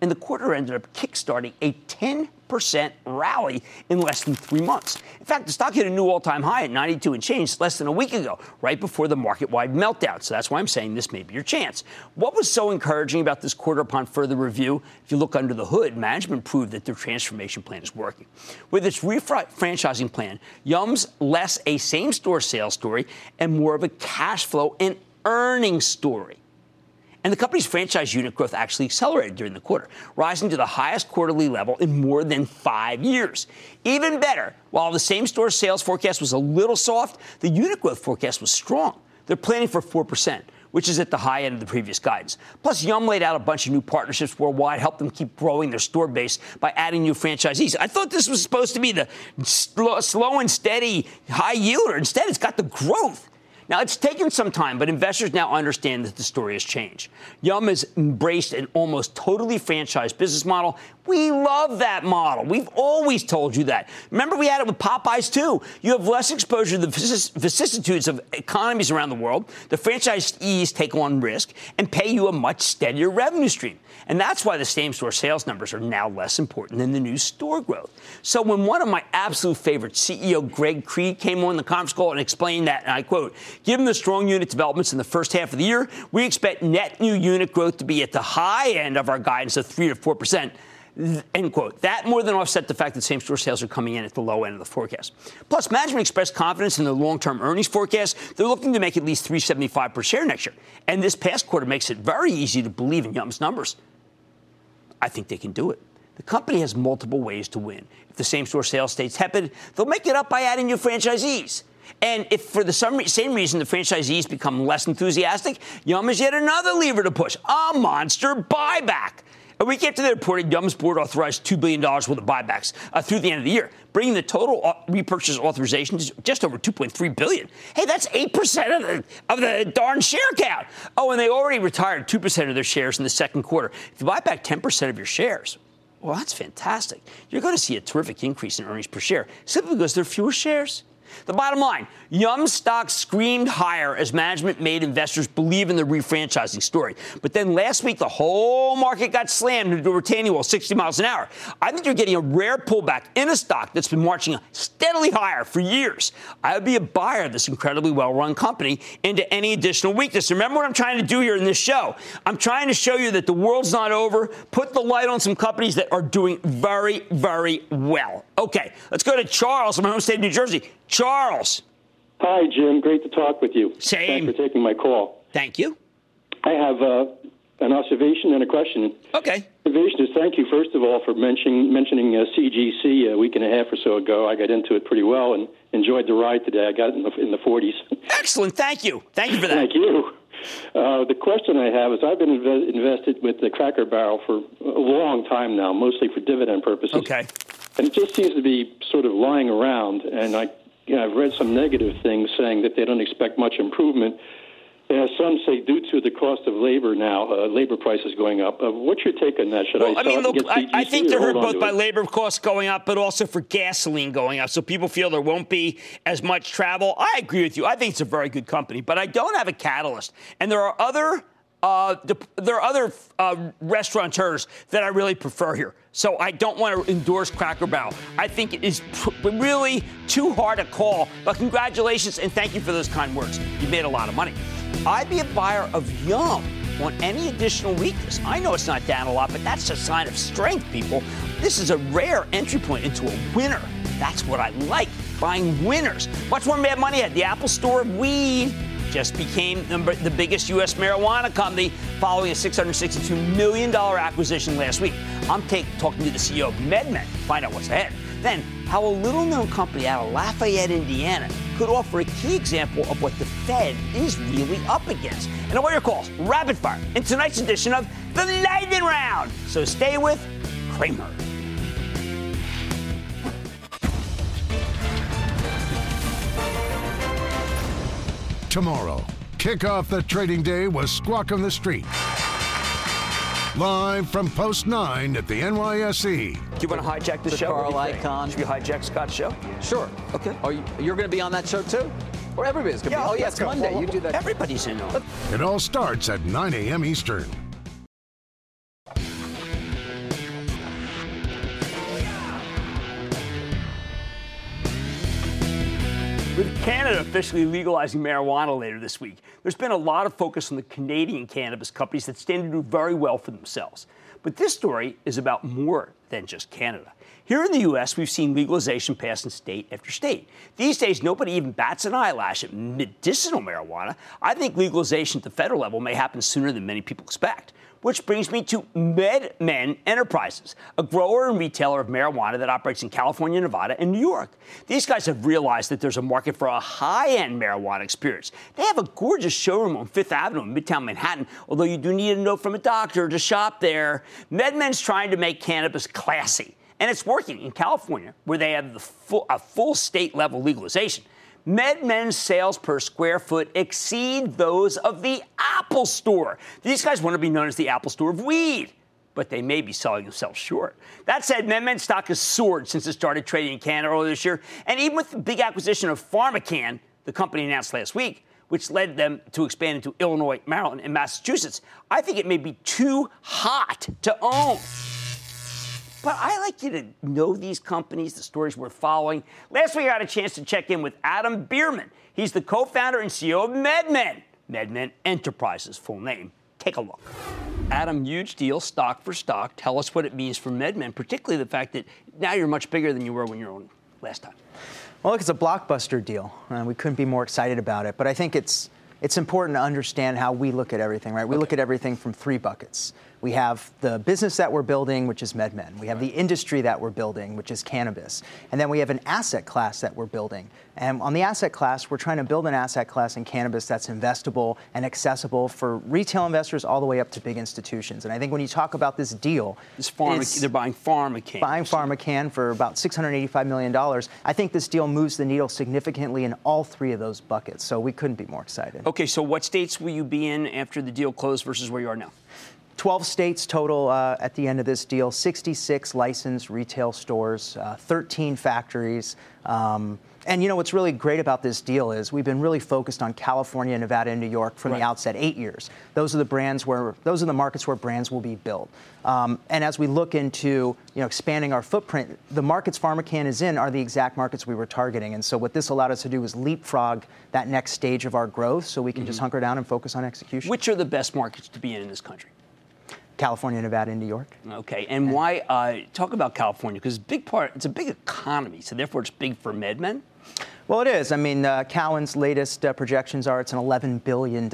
[0.00, 4.96] and the quarter ended up kickstarting a 10% rally in less than three months.
[5.18, 7.78] In fact, the stock hit a new all time high at 92 and change less
[7.78, 10.22] than a week ago, right before the market wide meltdown.
[10.22, 11.84] So that's why I'm saying this may be your chance.
[12.14, 14.82] What was so encouraging about this quarter upon further review?
[15.04, 18.26] If you look under the hood, management proved that their transformation plan is working.
[18.70, 23.06] With its refranchising plan, Yum's less a same store sales story
[23.38, 26.39] and more of a cash flow and earnings story.
[27.22, 31.08] And the company's franchise unit growth actually accelerated during the quarter, rising to the highest
[31.08, 33.46] quarterly level in more than five years.
[33.84, 37.98] Even better, while the same store sales forecast was a little soft, the unit growth
[37.98, 38.98] forecast was strong.
[39.26, 42.38] They're planning for 4%, which is at the high end of the previous guidance.
[42.62, 45.78] Plus, Yum laid out a bunch of new partnerships worldwide, helped them keep growing their
[45.78, 47.76] store base by adding new franchisees.
[47.78, 49.06] I thought this was supposed to be the
[49.44, 51.98] slow, and steady high yielder.
[51.98, 53.28] Instead, it's got the growth.
[53.70, 57.08] Now, it's taken some time, but investors now understand that the story has changed.
[57.40, 60.76] Yum has embraced an almost totally franchised business model.
[61.06, 62.44] We love that model.
[62.44, 63.88] We've always told you that.
[64.10, 65.62] Remember, we had it with Popeyes too.
[65.82, 69.48] You have less exposure to the vicissitudes of economies around the world.
[69.68, 73.78] The franchisees take on risk and pay you a much steadier revenue stream.
[74.10, 77.16] And that's why the same store sales numbers are now less important than the new
[77.16, 77.92] store growth.
[78.22, 82.10] So when one of my absolute favorites, CEO Greg Creed, came on the conference call
[82.10, 85.52] and explained that, and I quote, given the strong unit developments in the first half
[85.52, 88.96] of the year, we expect net new unit growth to be at the high end
[88.96, 90.54] of our guidance of 3 to 4 percent.
[91.32, 91.80] End quote.
[91.82, 94.22] That more than offset the fact that same store sales are coming in at the
[94.22, 95.12] low end of the forecast.
[95.48, 98.16] Plus, management expressed confidence in the long term earnings forecast.
[98.36, 100.54] They're looking to make at least 375 per share next year.
[100.88, 103.76] And this past quarter makes it very easy to believe in Yum's numbers.
[105.02, 105.80] I think they can do it.
[106.16, 107.86] The company has multiple ways to win.
[108.10, 111.62] If the same store sales stays tepid, they'll make it up by adding new franchisees.
[112.02, 116.72] And if for the same reason the franchisees become less enthusiastic, Yum is yet another
[116.72, 119.22] lever to push a monster buyback.
[119.60, 123.18] A week after they reported, Yum's board authorized $2 billion worth of buybacks uh, through
[123.18, 127.46] the end of the year, bringing the total repurchase authorization to just over 2.3 billion.
[127.76, 130.66] Hey, that's 8% of the, of the darn share count.
[130.96, 133.70] Oh, and they already retired 2% of their shares in the second quarter.
[133.92, 135.58] If you buy back 10% of your shares,
[136.00, 137.02] well, that's fantastic.
[137.28, 140.06] You're going to see a terrific increase in earnings per share simply because there are
[140.06, 140.84] fewer shares.
[141.26, 146.60] The bottom line Yum stock screamed higher as management made investors believe in the refranchising
[146.60, 146.96] story.
[147.22, 150.98] But then last week, the whole market got slammed into a retaining wall 60 miles
[150.98, 151.28] an hour.
[151.62, 155.44] I think you're getting a rare pullback in a stock that's been marching steadily higher
[155.44, 156.10] for years.
[156.42, 160.32] I would be a buyer of this incredibly well run company into any additional weakness.
[160.32, 161.94] Remember what I'm trying to do here in this show?
[162.26, 165.36] I'm trying to show you that the world's not over, put the light on some
[165.36, 168.24] companies that are doing very, very well.
[168.40, 170.62] Okay, let's go to Charles from my home state of New Jersey.
[170.88, 171.60] Charles.
[172.20, 172.80] Hi, Jim.
[172.80, 173.74] Great to talk with you.
[173.78, 174.24] Same.
[174.24, 175.24] Thanks for taking my call.
[175.32, 175.76] Thank you.
[176.42, 177.04] I have uh,
[177.60, 178.94] an observation and a question.
[179.14, 179.46] Okay.
[179.66, 183.44] Observation is thank you, first of all, for mentioning, mentioning uh, CGC a week and
[183.44, 184.26] a half or so ago.
[184.26, 186.66] I got into it pretty well, and enjoyed the ride today.
[186.66, 187.72] I got in the, in the 40s.
[188.18, 188.56] Excellent.
[188.56, 189.02] Thank you.
[189.12, 189.54] Thank you for that.
[189.54, 190.12] Thank you.
[190.74, 194.38] Uh, the question I have is I've been inv- invested with the Cracker Barrel for
[194.64, 196.94] a long time now, mostly for dividend purposes.
[196.94, 197.26] Okay.
[197.78, 200.02] And it just seems to be sort of lying around.
[200.02, 200.48] And I,
[200.86, 204.20] you know, I've read some negative things saying that they don't expect much improvement.
[204.90, 208.60] Uh, some say due to the cost of labor now, uh, labor prices going up.
[208.60, 209.64] Uh, what's your take on that?
[209.70, 211.76] Should well, I, I mean, look, I, I, think they're hurt both by it?
[211.76, 214.50] labor costs going up, but also for gasoline going up.
[214.50, 216.94] So people feel there won't be as much travel.
[216.98, 217.66] I agree with you.
[217.66, 220.12] I think it's a very good company, but I don't have a catalyst.
[220.40, 221.22] And there are other.
[221.62, 221.96] Uh,
[222.36, 225.74] there are other uh, restaurateurs that I really prefer here.
[225.92, 227.92] So I don't want to endorse Cracker Barrel.
[228.16, 231.08] I think it is pr- really too hard a call.
[231.24, 233.38] But congratulations and thank you for those kind words.
[233.60, 234.32] You made a lot of money.
[234.86, 236.44] I'd be a buyer of Yum
[236.80, 238.20] on any additional weakness.
[238.24, 241.02] I know it's not down a lot, but that's a sign of strength, people.
[241.40, 243.60] This is a rare entry point into a winner.
[243.98, 244.88] That's what I like,
[245.20, 246.08] buying winners.
[246.30, 248.54] Much more Mad Money at the Apple Store of Weed
[248.90, 250.74] just became number, the biggest U.S.
[250.74, 254.92] marijuana company following a $662 million acquisition last week.
[255.28, 257.92] I'm take, talking to the CEO of MedMen to find out what's ahead.
[258.22, 262.82] Then, how a little known company out of Lafayette, Indiana, could offer a key example
[262.90, 265.28] of what the Fed is really up against.
[265.48, 269.30] And all your calls, rapid fire, in tonight's edition of the Lightning Round.
[269.46, 270.20] So stay with
[270.72, 271.10] Cramer.
[278.50, 279.04] Tomorrow,
[279.38, 281.84] kick off the trading day with Squawk on the Street.
[283.56, 286.34] Live from Post 9 at the NYSE.
[286.34, 287.46] Do you want to hijack the, the show?
[287.46, 288.28] Carl Icahn.
[288.28, 289.32] Should we hijack Scott's show?
[289.62, 289.88] Sure.
[290.16, 290.36] Okay.
[290.42, 291.88] Are you, you're going to be on that show too?
[292.36, 293.10] Or everybody's going to yeah, be?
[293.10, 293.72] Oh, yeah, it's Monday.
[293.72, 294.16] Well, you do that.
[294.16, 295.00] Everybody's in on.
[295.32, 296.84] It all starts at 9 a.m.
[296.84, 297.26] Eastern.
[307.10, 311.26] Officially legalizing marijuana later this week, there's been a lot of focus on the Canadian
[311.26, 313.88] cannabis companies that stand to do very well for themselves.
[314.22, 316.92] But this story is about more than just Canada.
[317.24, 320.28] Here in the U.S., we've seen legalization pass in state after state.
[320.56, 323.96] These days, nobody even bats an eyelash at medicinal marijuana.
[324.22, 327.52] I think legalization at the federal level may happen sooner than many people expect.
[327.82, 332.90] Which brings me to MedMen Enterprises, a grower and retailer of marijuana that operates in
[332.90, 334.30] California, Nevada, and New York.
[334.66, 338.32] These guys have realized that there's a market for a high end marijuana experience.
[338.56, 342.18] They have a gorgeous showroom on Fifth Avenue in Midtown Manhattan, although you do need
[342.18, 344.04] a note from a doctor to shop there.
[344.30, 346.54] MedMen's trying to make cannabis classy.
[346.80, 351.04] And it's working in California, where they have the full, a full state level legalization.
[351.46, 356.38] MedMen's sales per square foot exceed those of the Apple Store.
[356.62, 358.72] These guys want to be known as the Apple Store of weed,
[359.14, 360.76] but they may be selling themselves short.
[361.06, 364.40] That said, MedMen stock has soared since it started trading in Canada earlier this year,
[364.66, 368.96] and even with the big acquisition of PharmaCann, the company announced last week, which led
[368.96, 373.88] them to expand into Illinois, Maryland, and Massachusetts, I think it may be too hot
[374.02, 374.58] to own.
[376.02, 379.22] But I like you to know these companies, the stories we're following.
[379.50, 381.90] Last week, I got a chance to check in with Adam Bierman.
[382.14, 386.32] He's the co founder and CEO of MedMen, MedMen Enterprises, full name.
[386.58, 387.00] Take a look.
[387.70, 389.52] Adam, huge deal, stock for stock.
[389.56, 391.86] Tell us what it means for MedMen, particularly the fact that
[392.18, 393.70] now you're much bigger than you were when you were on
[394.02, 394.34] last time.
[395.02, 397.96] Well, look, it's a blockbuster deal, and we couldn't be more excited about it.
[397.96, 398.70] But I think it's
[399.02, 401.24] it's important to understand how we look at everything, right?
[401.24, 401.40] We okay.
[401.40, 402.92] look at everything from three buckets.
[403.22, 405.78] We have the business that we're building, which is MedMen.
[405.78, 408.22] We have the industry that we're building, which is cannabis.
[408.50, 410.48] And then we have an asset class that we're building.
[410.78, 413.88] And on the asset class, we're trying to build an asset class in cannabis that's
[413.88, 418.06] investable and accessible for retail investors all the way up to big institutions.
[418.06, 421.40] And I think when you talk about this deal, this pharma, they're buying PharmaCann.
[421.40, 423.76] Buying PharmaCann for about $685 million.
[424.24, 427.64] I think this deal moves the needle significantly in all three of those buckets.
[427.64, 428.86] So we couldn't be more excited.
[428.86, 431.88] Okay, so what states will you be in after the deal closed versus where you
[431.90, 432.12] are now?
[432.80, 437.76] 12 states total uh, at the end of this deal, 66 licensed retail stores, uh,
[437.76, 439.16] 13 factories.
[439.44, 443.02] Um, and you know what's really great about this deal is we've been really focused
[443.02, 444.78] on California, Nevada, and New York from right.
[444.78, 445.68] the outset, eight years.
[445.92, 448.70] Those are the brands where those are the markets where brands will be built.
[449.04, 453.42] Um, and as we look into you know expanding our footprint, the markets PharmaCann is
[453.42, 455.12] in are the exact markets we were targeting.
[455.12, 458.26] And so what this allowed us to do was leapfrog that next stage of our
[458.26, 459.08] growth, so we can mm-hmm.
[459.08, 460.48] just hunker down and focus on execution.
[460.48, 462.29] Which are the best markets to be in in this country?
[463.20, 464.34] California, Nevada, and New York.
[464.50, 466.80] Okay, and, and why uh, talk about California?
[466.80, 470.00] Because big part, it's a big economy, so therefore it's big for MedMen.
[470.68, 471.12] Well, it is.
[471.12, 474.48] I mean, uh, Cowen's latest uh, projections are it's an $11 billion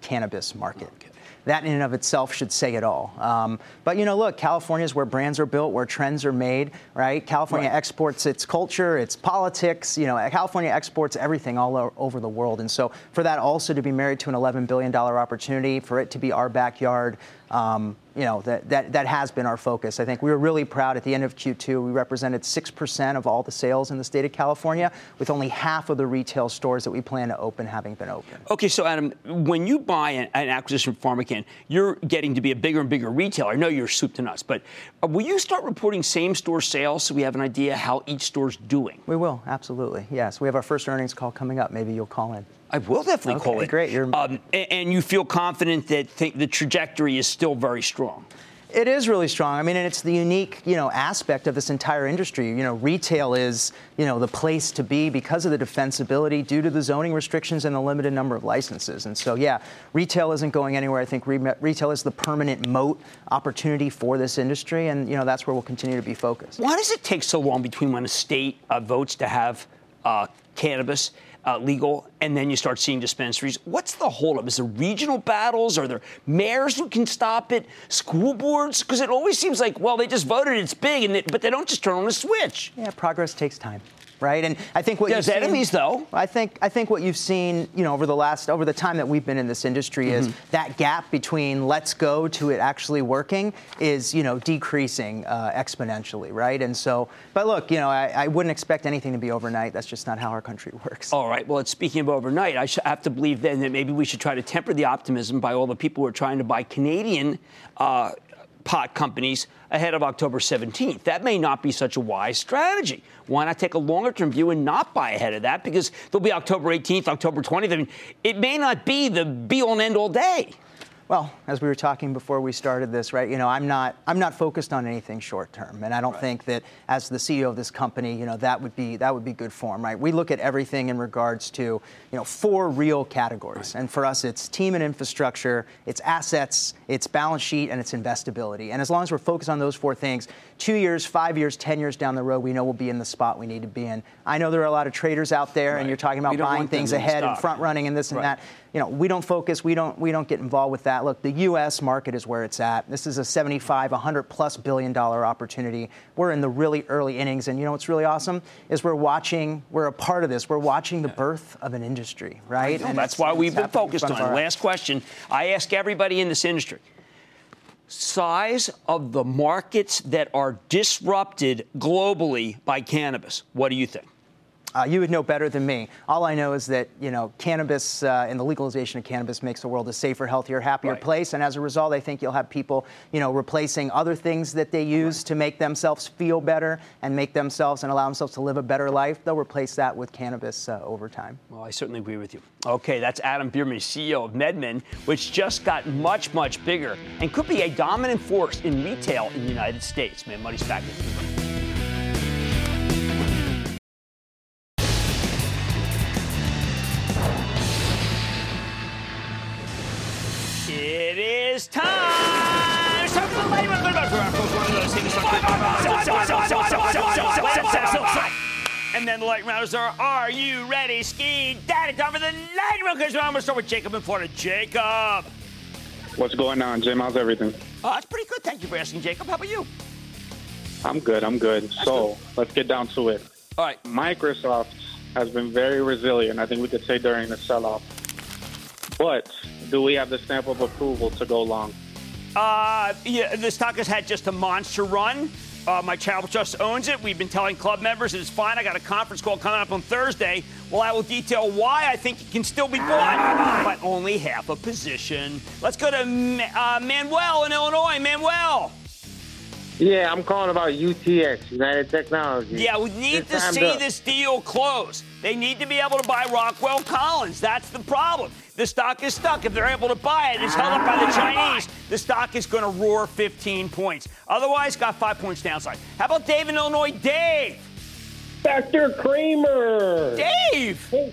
[0.00, 0.90] cannabis market.
[0.94, 1.08] Okay.
[1.46, 3.12] that in and of itself should say it all.
[3.18, 6.70] Um, but you know, look, California is where brands are built, where trends are made,
[6.94, 7.26] right?
[7.26, 7.76] California right.
[7.76, 9.98] exports its culture, its politics.
[9.98, 13.82] You know, California exports everything all over the world, and so for that also to
[13.82, 17.18] be married to an 11 billion dollar opportunity, for it to be our backyard,
[17.54, 20.00] um, you know, that, that, that has been our focus.
[20.00, 21.84] I think we were really proud at the end of Q2.
[21.84, 24.90] We represented 6% of all the sales in the state of California,
[25.20, 28.40] with only half of the retail stores that we plan to open having been open.
[28.50, 32.50] Okay, so Adam, when you buy an, an acquisition from PharmaCann, you're getting to be
[32.50, 33.52] a bigger and bigger retailer.
[33.52, 34.62] I know you're soup to nuts, but
[35.02, 38.22] uh, will you start reporting same store sales so we have an idea how each
[38.22, 39.00] store's doing?
[39.06, 40.06] We will, absolutely.
[40.10, 41.70] Yes, we have our first earnings call coming up.
[41.70, 42.44] Maybe you'll call in.
[42.74, 43.68] I will definitely okay, call it.
[43.68, 43.94] Great.
[43.94, 48.24] Um, and, and, you feel confident that th- the trajectory is still very strong.
[48.68, 49.54] It is really strong.
[49.54, 52.48] I mean, and it's the unique, you know, aspect of this entire industry.
[52.48, 56.62] You know, retail is, you know, the place to be because of the defensibility due
[56.62, 59.06] to the zoning restrictions and the limited number of licenses.
[59.06, 59.60] And so, yeah,
[59.92, 61.00] retail isn't going anywhere.
[61.00, 63.00] I think re- retail is the permanent moat
[63.30, 66.58] opportunity for this industry, and you know, that's where we'll continue to be focused.
[66.58, 69.64] Why does it take so long between when a state uh, votes to have
[70.04, 71.12] uh, cannabis
[71.46, 73.58] uh, legal, and then you start seeing dispensaries.
[73.64, 74.46] What's the holdup?
[74.46, 75.78] Is there regional battles?
[75.78, 77.66] Are there mayors who can stop it?
[77.88, 78.82] School boards?
[78.82, 81.50] Because it always seems like, well, they just voted, it's big, and it, but they
[81.50, 82.72] don't just turn on a switch.
[82.76, 83.80] Yeah, progress takes time
[84.20, 84.44] right?
[84.44, 86.06] And I think what there's you've enemies seen, though.
[86.12, 88.96] I think I think what you've seen, you know, over the last over the time
[88.96, 90.28] that we've been in this industry mm-hmm.
[90.28, 95.52] is that gap between let's go to it actually working is you know decreasing uh,
[95.54, 96.60] exponentially, right?
[96.60, 99.72] And so, but look, you know, I, I, wouldn't expect anything to be overnight.
[99.72, 101.12] That's just not how our country works.
[101.12, 101.46] All right.
[101.46, 104.42] Well, speaking of overnight, I have to believe then that maybe we should try to
[104.42, 107.38] temper the optimism by all the people who are trying to buy Canadian.
[107.76, 108.12] Uh,
[108.64, 111.02] pot companies ahead of October 17th.
[111.04, 113.02] That may not be such a wise strategy.
[113.26, 115.64] Why not take a longer term view and not buy ahead of that?
[115.64, 117.72] Because there'll be October 18th, October 20th.
[117.72, 117.88] I mean,
[118.22, 120.50] it may not be the be all and end all day.
[121.06, 123.28] Well, as we were talking before we started this, right?
[123.28, 126.20] You know, I'm not I'm not focused on anything short term, and I don't right.
[126.20, 129.24] think that as the CEO of this company, you know, that would be that would
[129.24, 129.98] be good form, right?
[129.98, 133.82] We look at everything in regards to you know four real categories, right.
[133.82, 138.70] and for us, it's team and infrastructure, it's assets, it's balance sheet, and it's investability.
[138.70, 140.26] And as long as we're focused on those four things,
[140.56, 143.04] two years, five years, ten years down the road, we know we'll be in the
[143.04, 144.02] spot we need to be in.
[144.24, 145.80] I know there are a lot of traders out there, right.
[145.80, 148.40] and you're talking about buying things ahead and front running and this and that
[148.74, 151.04] you know, we don't focus, we don't, we don't get involved with that.
[151.04, 151.80] Look, the U.S.
[151.80, 152.90] market is where it's at.
[152.90, 155.90] This is a 75, 100 plus billion dollar opportunity.
[156.16, 159.62] We're in the really early innings, and you know what's really awesome is we're watching,
[159.70, 160.48] we're a part of this.
[160.48, 162.82] We're watching the birth of an industry, right?
[162.82, 164.34] And that's why we've been focused on it.
[164.34, 166.80] Last question, I ask everybody in this industry
[167.86, 173.44] size of the markets that are disrupted globally by cannabis.
[173.52, 174.06] What do you think?
[174.74, 175.88] Uh, you would know better than me.
[176.08, 179.60] All I know is that you know cannabis uh, and the legalization of cannabis makes
[179.60, 181.00] the world a safer, healthier, happier right.
[181.00, 181.32] place.
[181.32, 184.72] And as a result, I think you'll have people you know replacing other things that
[184.72, 185.26] they use right.
[185.26, 188.90] to make themselves feel better and make themselves and allow themselves to live a better
[188.90, 189.22] life.
[189.24, 191.38] They'll replace that with cannabis uh, over time.
[191.50, 192.42] Well, I certainly agree with you.
[192.66, 197.46] Okay, that's Adam Bierman, CEO of MedMen, which just got much, much bigger and could
[197.46, 200.26] be a dominant force in retail in the United States.
[200.26, 200.82] Man, money's back
[211.54, 211.84] is time.
[218.94, 221.02] And then the light rounders are, are you ready?
[221.02, 223.14] Ski daddy time for the light rounders.
[223.14, 224.32] I'm going to start with Jacob in Florida.
[224.34, 225.24] Jacob.
[226.16, 227.00] What's going on, Jim?
[227.00, 227.54] How's everything?
[227.82, 228.42] Uh, it's pretty good.
[228.42, 229.28] Thank you for asking, Jacob.
[229.28, 229.64] How about you?
[230.84, 231.22] I'm good.
[231.22, 231.64] I'm good.
[231.64, 232.18] That's so good.
[232.36, 233.22] let's get down to it.
[233.58, 233.82] All right.
[233.84, 234.74] Microsoft
[235.14, 236.40] has been very resilient.
[236.40, 237.82] I think we could say during the sell-off.
[238.98, 239.32] But
[239.70, 241.72] do we have the stamp of approval to go long?
[242.36, 245.30] Uh, yeah, the stock has had just a monster run.
[245.66, 247.02] Uh, my child just owns it.
[247.02, 248.58] We've been telling club members it's fine.
[248.58, 250.44] I got a conference call coming up on Thursday.
[250.70, 254.50] Well, I will detail why I think it can still be bought, but only half
[254.50, 255.40] a position.
[255.62, 257.98] Let's go to uh, Manuel in Illinois.
[257.98, 258.72] Manuel.
[259.78, 262.60] Yeah, I'm calling about UTX, United Technologies.
[262.60, 263.78] Yeah, we need this to see to...
[263.78, 265.02] this deal close.
[265.20, 267.40] They need to be able to buy Rockwell Collins.
[267.40, 268.30] That's the problem.
[268.56, 269.44] The stock is stuck.
[269.44, 271.68] If they're able to buy it, it's held up by the Chinese.
[271.90, 274.06] The stock is going to roar 15 points.
[274.28, 275.76] Otherwise, got five points downside.
[275.98, 276.92] How about Dave in Illinois?
[276.92, 277.58] Dave.
[278.44, 278.90] Dr.
[278.90, 280.16] Cramer.
[280.16, 280.88] Dave.
[280.88, 281.12] Hey.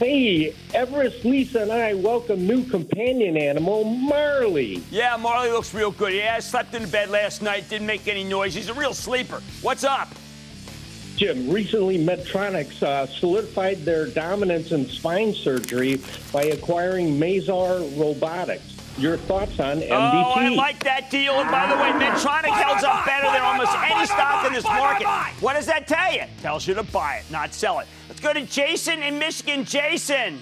[0.00, 4.82] Hey, Everest, Lisa, and I welcome new companion animal, Marley.
[4.90, 6.12] Yeah, Marley looks real good.
[6.12, 8.52] Yeah, I slept in bed last night, didn't make any noise.
[8.52, 9.40] He's a real sleeper.
[9.62, 10.08] What's up?
[11.16, 16.00] Jim, recently Medtronic uh, solidified their dominance in spine surgery
[16.32, 18.76] by acquiring Mazor Robotics.
[18.98, 19.90] your thoughts on MDT.
[19.90, 21.34] Oh, I like that deal.
[21.34, 25.06] And by the way, Medtronic holds up better than almost any stock in this market.
[25.40, 26.22] What does that tell you?
[26.42, 27.86] Tells you to buy it, not sell it.
[28.08, 29.64] Let's go to Jason in Michigan.
[29.64, 30.40] Jason.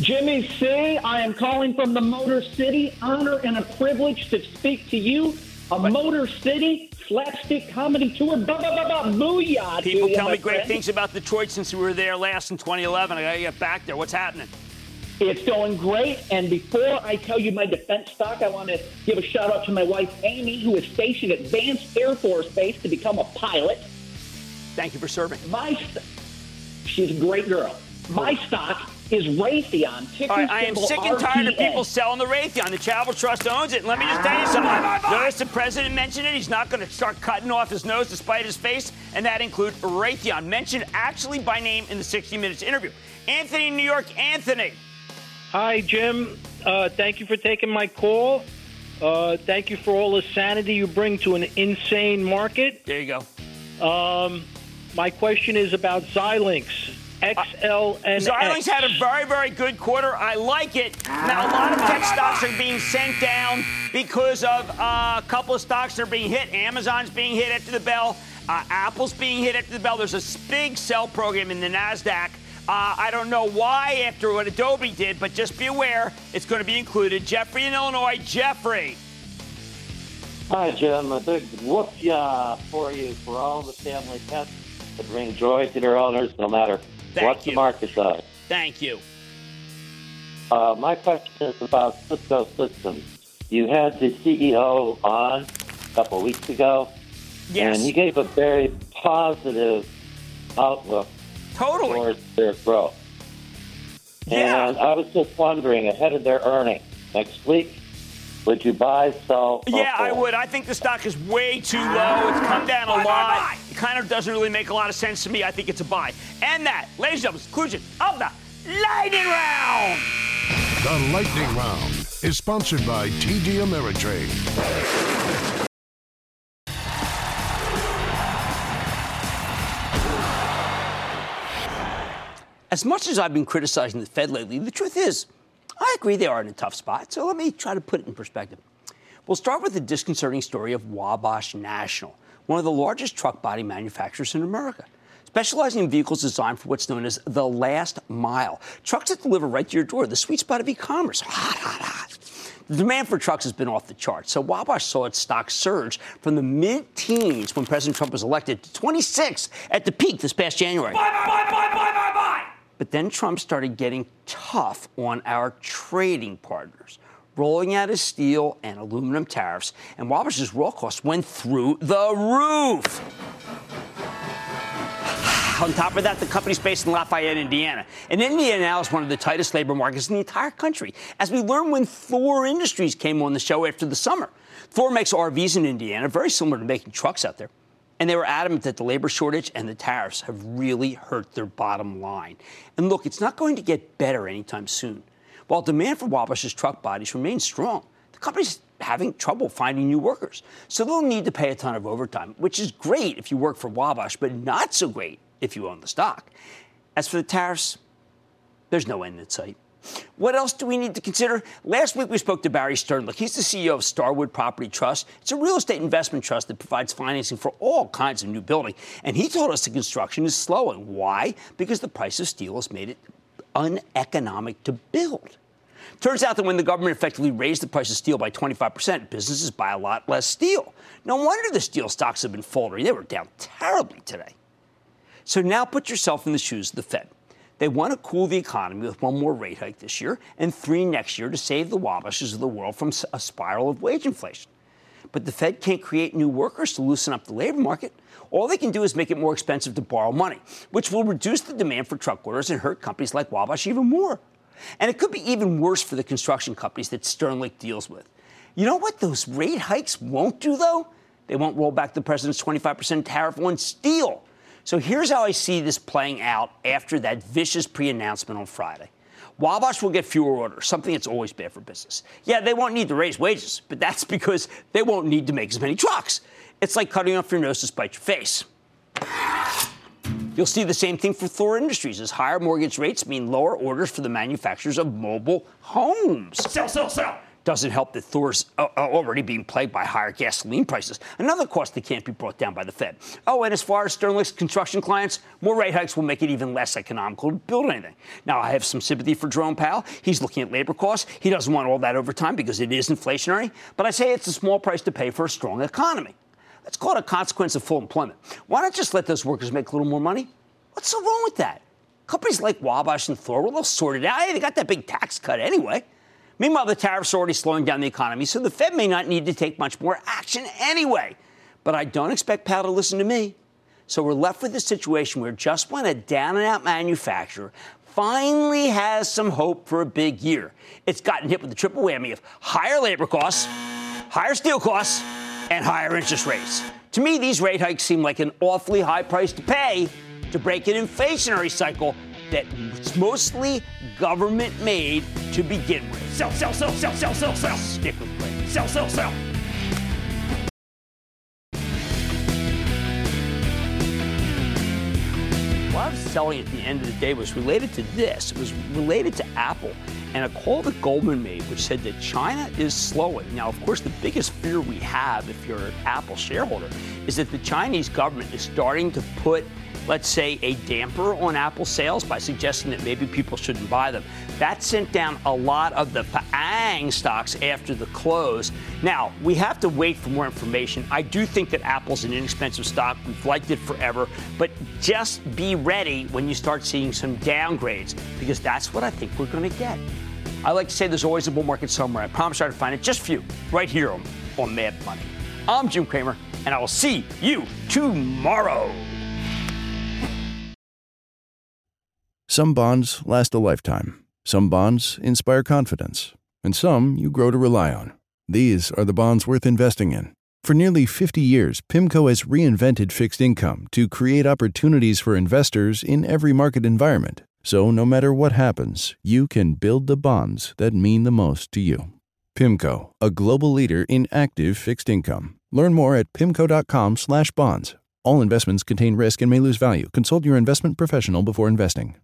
[0.00, 2.92] Jimmy C., I am calling from the Motor City.
[3.00, 5.36] Honor and a privilege to speak to you.
[5.72, 8.36] A Motor City slapstick comedy tour.
[8.36, 9.82] Ba, ba, ba, ba, booyah.
[9.82, 10.68] People tell me great friend.
[10.68, 13.18] things about Detroit since we were there last in 2011.
[13.18, 13.96] I got to get back there.
[13.96, 14.48] What's happening?
[15.18, 16.18] It's going great.
[16.30, 19.64] And before I tell you my defense stock, I want to give a shout out
[19.64, 23.24] to my wife, Amy, who is stationed at Vance Air Force Base to become a
[23.24, 23.78] pilot.
[24.76, 25.38] Thank you for serving.
[25.50, 26.04] My st-
[26.84, 27.74] She's a great girl.
[28.10, 30.12] My stock is Raytheon.
[30.16, 32.70] Ticker All right, I am sick and tired of people selling the Raytheon.
[32.70, 33.78] The Charitable Trust owns it.
[33.78, 35.10] And let me just tell you something.
[35.10, 36.34] Notice the president mentioned it.
[36.34, 39.76] He's not going to start cutting off his nose despite his face, and that includes
[39.78, 42.90] Raytheon, mentioned actually by name in the 60 Minutes interview.
[43.28, 44.06] Anthony, in New York.
[44.18, 44.72] Anthony.
[45.52, 46.38] Hi, Jim.
[46.64, 48.42] Uh, thank you for taking my call.
[49.00, 52.84] Uh, thank you for all the sanity you bring to an insane market.
[52.86, 53.20] There you
[53.80, 53.86] go.
[53.86, 54.44] Um,
[54.94, 56.94] my question is about Xilinx.
[57.20, 60.14] XL and Xilinx had a very, very good quarter.
[60.14, 60.94] I like it.
[61.06, 65.54] Now, a lot of tech stocks are being sent down because of uh, a couple
[65.54, 66.52] of stocks that are being hit.
[66.52, 68.16] Amazon's being hit after the bell.
[68.48, 69.96] Uh, Apple's being hit after the bell.
[69.96, 72.30] There's a big sell program in the NASDAQ.
[72.68, 76.60] Uh, I don't know why after what Adobe did, but just be aware it's going
[76.60, 77.24] to be included.
[77.24, 78.18] Jeffrey in Illinois.
[78.24, 78.96] Jeffrey.
[80.50, 81.12] Hi, Jim.
[81.12, 84.50] A big whoop ya for you for all the family pets
[84.96, 86.78] that bring joy to their owners, no matter
[87.16, 87.52] Thank what you.
[87.52, 88.22] the market does.
[88.48, 88.98] Thank you.
[90.50, 93.02] Uh, my question is about Cisco Systems.
[93.48, 96.88] You had the CEO on a couple of weeks ago,
[97.50, 97.76] Yes.
[97.76, 99.88] and he gave a very positive
[100.58, 101.08] outlook
[101.54, 101.94] totally.
[101.94, 102.94] towards their growth.
[104.26, 104.68] Yeah.
[104.68, 106.82] And I was just wondering, ahead of their earnings
[107.14, 107.75] next week,
[108.46, 110.34] would you buy, sell, Yeah, I would.
[110.34, 112.28] I think the stock is way too low.
[112.28, 113.56] It's come down a lot.
[113.70, 115.42] It kind of doesn't really make a lot of sense to me.
[115.42, 116.12] I think it's a buy.
[116.42, 118.30] And that, ladies and gentlemen, is conclusion of the
[118.82, 120.00] lightning round.
[120.82, 121.92] The Lightning Round
[122.22, 124.30] is sponsored by TD Ameritrade.
[132.70, 135.26] As much as I've been criticizing the Fed lately, the truth is,
[135.78, 137.12] I agree they are in a tough spot.
[137.12, 138.58] So let me try to put it in perspective.
[139.26, 142.16] We'll start with the disconcerting story of Wabash National,
[142.46, 144.84] one of the largest truck body manufacturers in America.
[145.24, 148.60] Specializing in vehicles designed for what's known as the last mile.
[148.84, 151.20] Trucks that deliver right to your door, the sweet spot of e commerce.
[151.20, 152.18] Hot, hot, hot.
[152.68, 155.98] The demand for trucks has been off the charts, so Wabash saw its stock surge
[156.20, 160.32] from the mid teens when President Trump was elected to 26 at the peak this
[160.32, 160.94] past January.
[162.78, 166.98] But then Trump started getting tough on our trading partners,
[167.36, 173.00] rolling out his steel and aluminum tariffs, and Wabash's raw costs went through the roof.
[175.62, 177.86] On top of that, the company's based in Lafayette, Indiana.
[178.10, 181.30] And Indiana now is one of the tightest labor markets in the entire country, as
[181.30, 184.28] we learned when Thor Industries came on the show after the summer.
[184.68, 187.48] Thor makes RVs in Indiana, very similar to making trucks out there.
[187.98, 191.46] And they were adamant that the labor shortage and the tariffs have really hurt their
[191.46, 192.36] bottom line.
[192.76, 195.02] And look, it's not going to get better anytime soon.
[195.48, 200.42] While demand for Wabash's truck bodies remains strong, the company's having trouble finding new workers.
[200.68, 203.56] So they'll need to pay a ton of overtime, which is great if you work
[203.56, 206.30] for Wabash, but not so great if you own the stock.
[206.96, 207.78] As for the tariffs,
[208.70, 209.56] there's no end in sight.
[210.16, 211.42] What else do we need to consider?
[211.64, 213.16] Last week we spoke to Barry Sternlicht.
[213.16, 215.06] He's the CEO of Starwood Property Trust.
[215.20, 218.74] It's a real estate investment trust that provides financing for all kinds of new building.
[219.04, 220.94] And he told us the construction is slowing.
[220.94, 221.34] Why?
[221.56, 222.98] Because the price of steel has made it
[223.54, 225.36] uneconomic to build.
[226.00, 229.50] Turns out that when the government effectively raised the price of steel by 25%, businesses
[229.50, 230.74] buy a lot less steel.
[231.04, 232.84] No wonder the steel stocks have been faltering.
[232.84, 234.34] They were down terribly today.
[235.24, 237.08] So now put yourself in the shoes of the Fed.
[237.58, 240.84] They want to cool the economy with one more rate hike this year and three
[240.84, 244.50] next year to save the Wabashes of the world from a spiral of wage inflation.
[245.12, 247.92] But the Fed can't create new workers to loosen up the labor market.
[248.30, 250.40] All they can do is make it more expensive to borrow money,
[250.70, 254.20] which will reduce the demand for truck orders and hurt companies like Wabash even more.
[254.80, 258.08] And it could be even worse for the construction companies that Sternlicht deals with.
[258.54, 260.88] You know what those rate hikes won't do, though?
[261.26, 264.22] They won't roll back the president's 25% tariff on steel.
[264.66, 268.90] So here's how I see this playing out after that vicious pre announcement on Friday.
[269.38, 272.02] Wabash will get fewer orders, something that's always bad for business.
[272.24, 275.50] Yeah, they won't need to raise wages, but that's because they won't need to make
[275.50, 276.20] as many trucks.
[276.60, 278.44] It's like cutting off your nose to spite your face.
[280.34, 283.92] You'll see the same thing for Thor Industries, as higher mortgage rates mean lower orders
[283.92, 286.38] for the manufacturers of mobile homes.
[286.50, 287.16] Sell, sell, sell.
[287.46, 291.76] Doesn't help that Thor's uh, uh, already being plagued by higher gasoline prices, another cost
[291.76, 292.96] that can't be brought down by the Fed.
[293.24, 296.54] Oh, and as far as Sternlicht's construction clients, more rate hikes will make it even
[296.54, 297.94] less economical to build anything.
[298.24, 299.84] Now, I have some sympathy for Jerome Powell.
[300.02, 301.08] He's looking at labor costs.
[301.20, 304.32] He doesn't want all that overtime because it is inflationary, but I say it's a
[304.32, 306.16] small price to pay for a strong economy.
[306.64, 308.18] Let's call it a consequence of full employment.
[308.48, 310.26] Why not just let those workers make a little more money?
[310.72, 311.62] What's so wrong with that?
[312.08, 314.18] Companies like Wabash and Thor, well, they'll sort it out.
[314.18, 315.84] Hey, they got that big tax cut anyway.
[316.38, 319.26] Meanwhile, the tariffs are already slowing down the economy, so the Fed may not need
[319.26, 321.16] to take much more action anyway.
[321.64, 323.34] But I don't expect Powell to listen to me.
[323.86, 327.52] So we're left with a situation where just when a down and out manufacturer
[327.84, 330.52] finally has some hope for a big year,
[330.86, 333.46] it's gotten hit with the triple whammy of higher labor costs,
[334.10, 335.02] higher steel costs,
[335.50, 336.62] and higher interest rates.
[336.92, 339.88] To me, these rate hikes seem like an awfully high price to pay
[340.32, 341.94] to break an inflationary cycle
[342.30, 343.62] that's mostly
[343.98, 346.12] government made to begin with.
[346.12, 347.56] Sell, sell, sell, sell, sell, sell, sell.
[347.56, 348.46] Stick with Cramer.
[348.46, 349.12] Sell, sell, sell.
[355.72, 358.32] What I was selling at the end of the day was related to this.
[358.32, 359.72] It was related to Apple
[360.14, 363.26] and a call that Goldman made, which said that China is slowing.
[363.34, 366.70] Now, of course, the biggest fear we have if you're an Apple shareholder
[367.06, 369.44] is that the Chinese government is starting to put
[369.86, 374.02] let's say, a damper on Apple sales by suggesting that maybe people shouldn't buy them.
[374.38, 378.52] That sent down a lot of the FAANG stocks after the close.
[378.82, 380.84] Now, we have to wait for more information.
[380.90, 382.96] I do think that Apple's an inexpensive stock.
[383.06, 384.08] We've liked it forever.
[384.38, 389.12] But just be ready when you start seeing some downgrades, because that's what I think
[389.18, 389.78] we're going to get.
[390.44, 392.04] I like to say there's always a bull market somewhere.
[392.04, 394.02] I promise I'll find it just for you right here on,
[394.38, 395.02] on Mad Money.
[395.48, 398.72] I'm Jim Cramer, and I will see you tomorrow.
[402.28, 404.04] Some bonds last a lifetime.
[404.24, 406.12] Some bonds inspire confidence.
[406.42, 407.92] And some you grow to rely on.
[408.28, 410.12] These are the bonds worth investing in.
[410.42, 416.04] For nearly 50 years, PIMCO has reinvented fixed income to create opportunities for investors in
[416.04, 417.22] every market environment.
[417.44, 421.60] So no matter what happens, you can build the bonds that mean the most to
[421.60, 421.92] you.
[422.36, 425.36] PIMCO, a global leader in active fixed income.
[425.52, 427.76] Learn more at pimco.com/bonds.
[428.04, 429.88] All investments contain risk and may lose value.
[429.92, 431.96] Consult your investment professional before investing.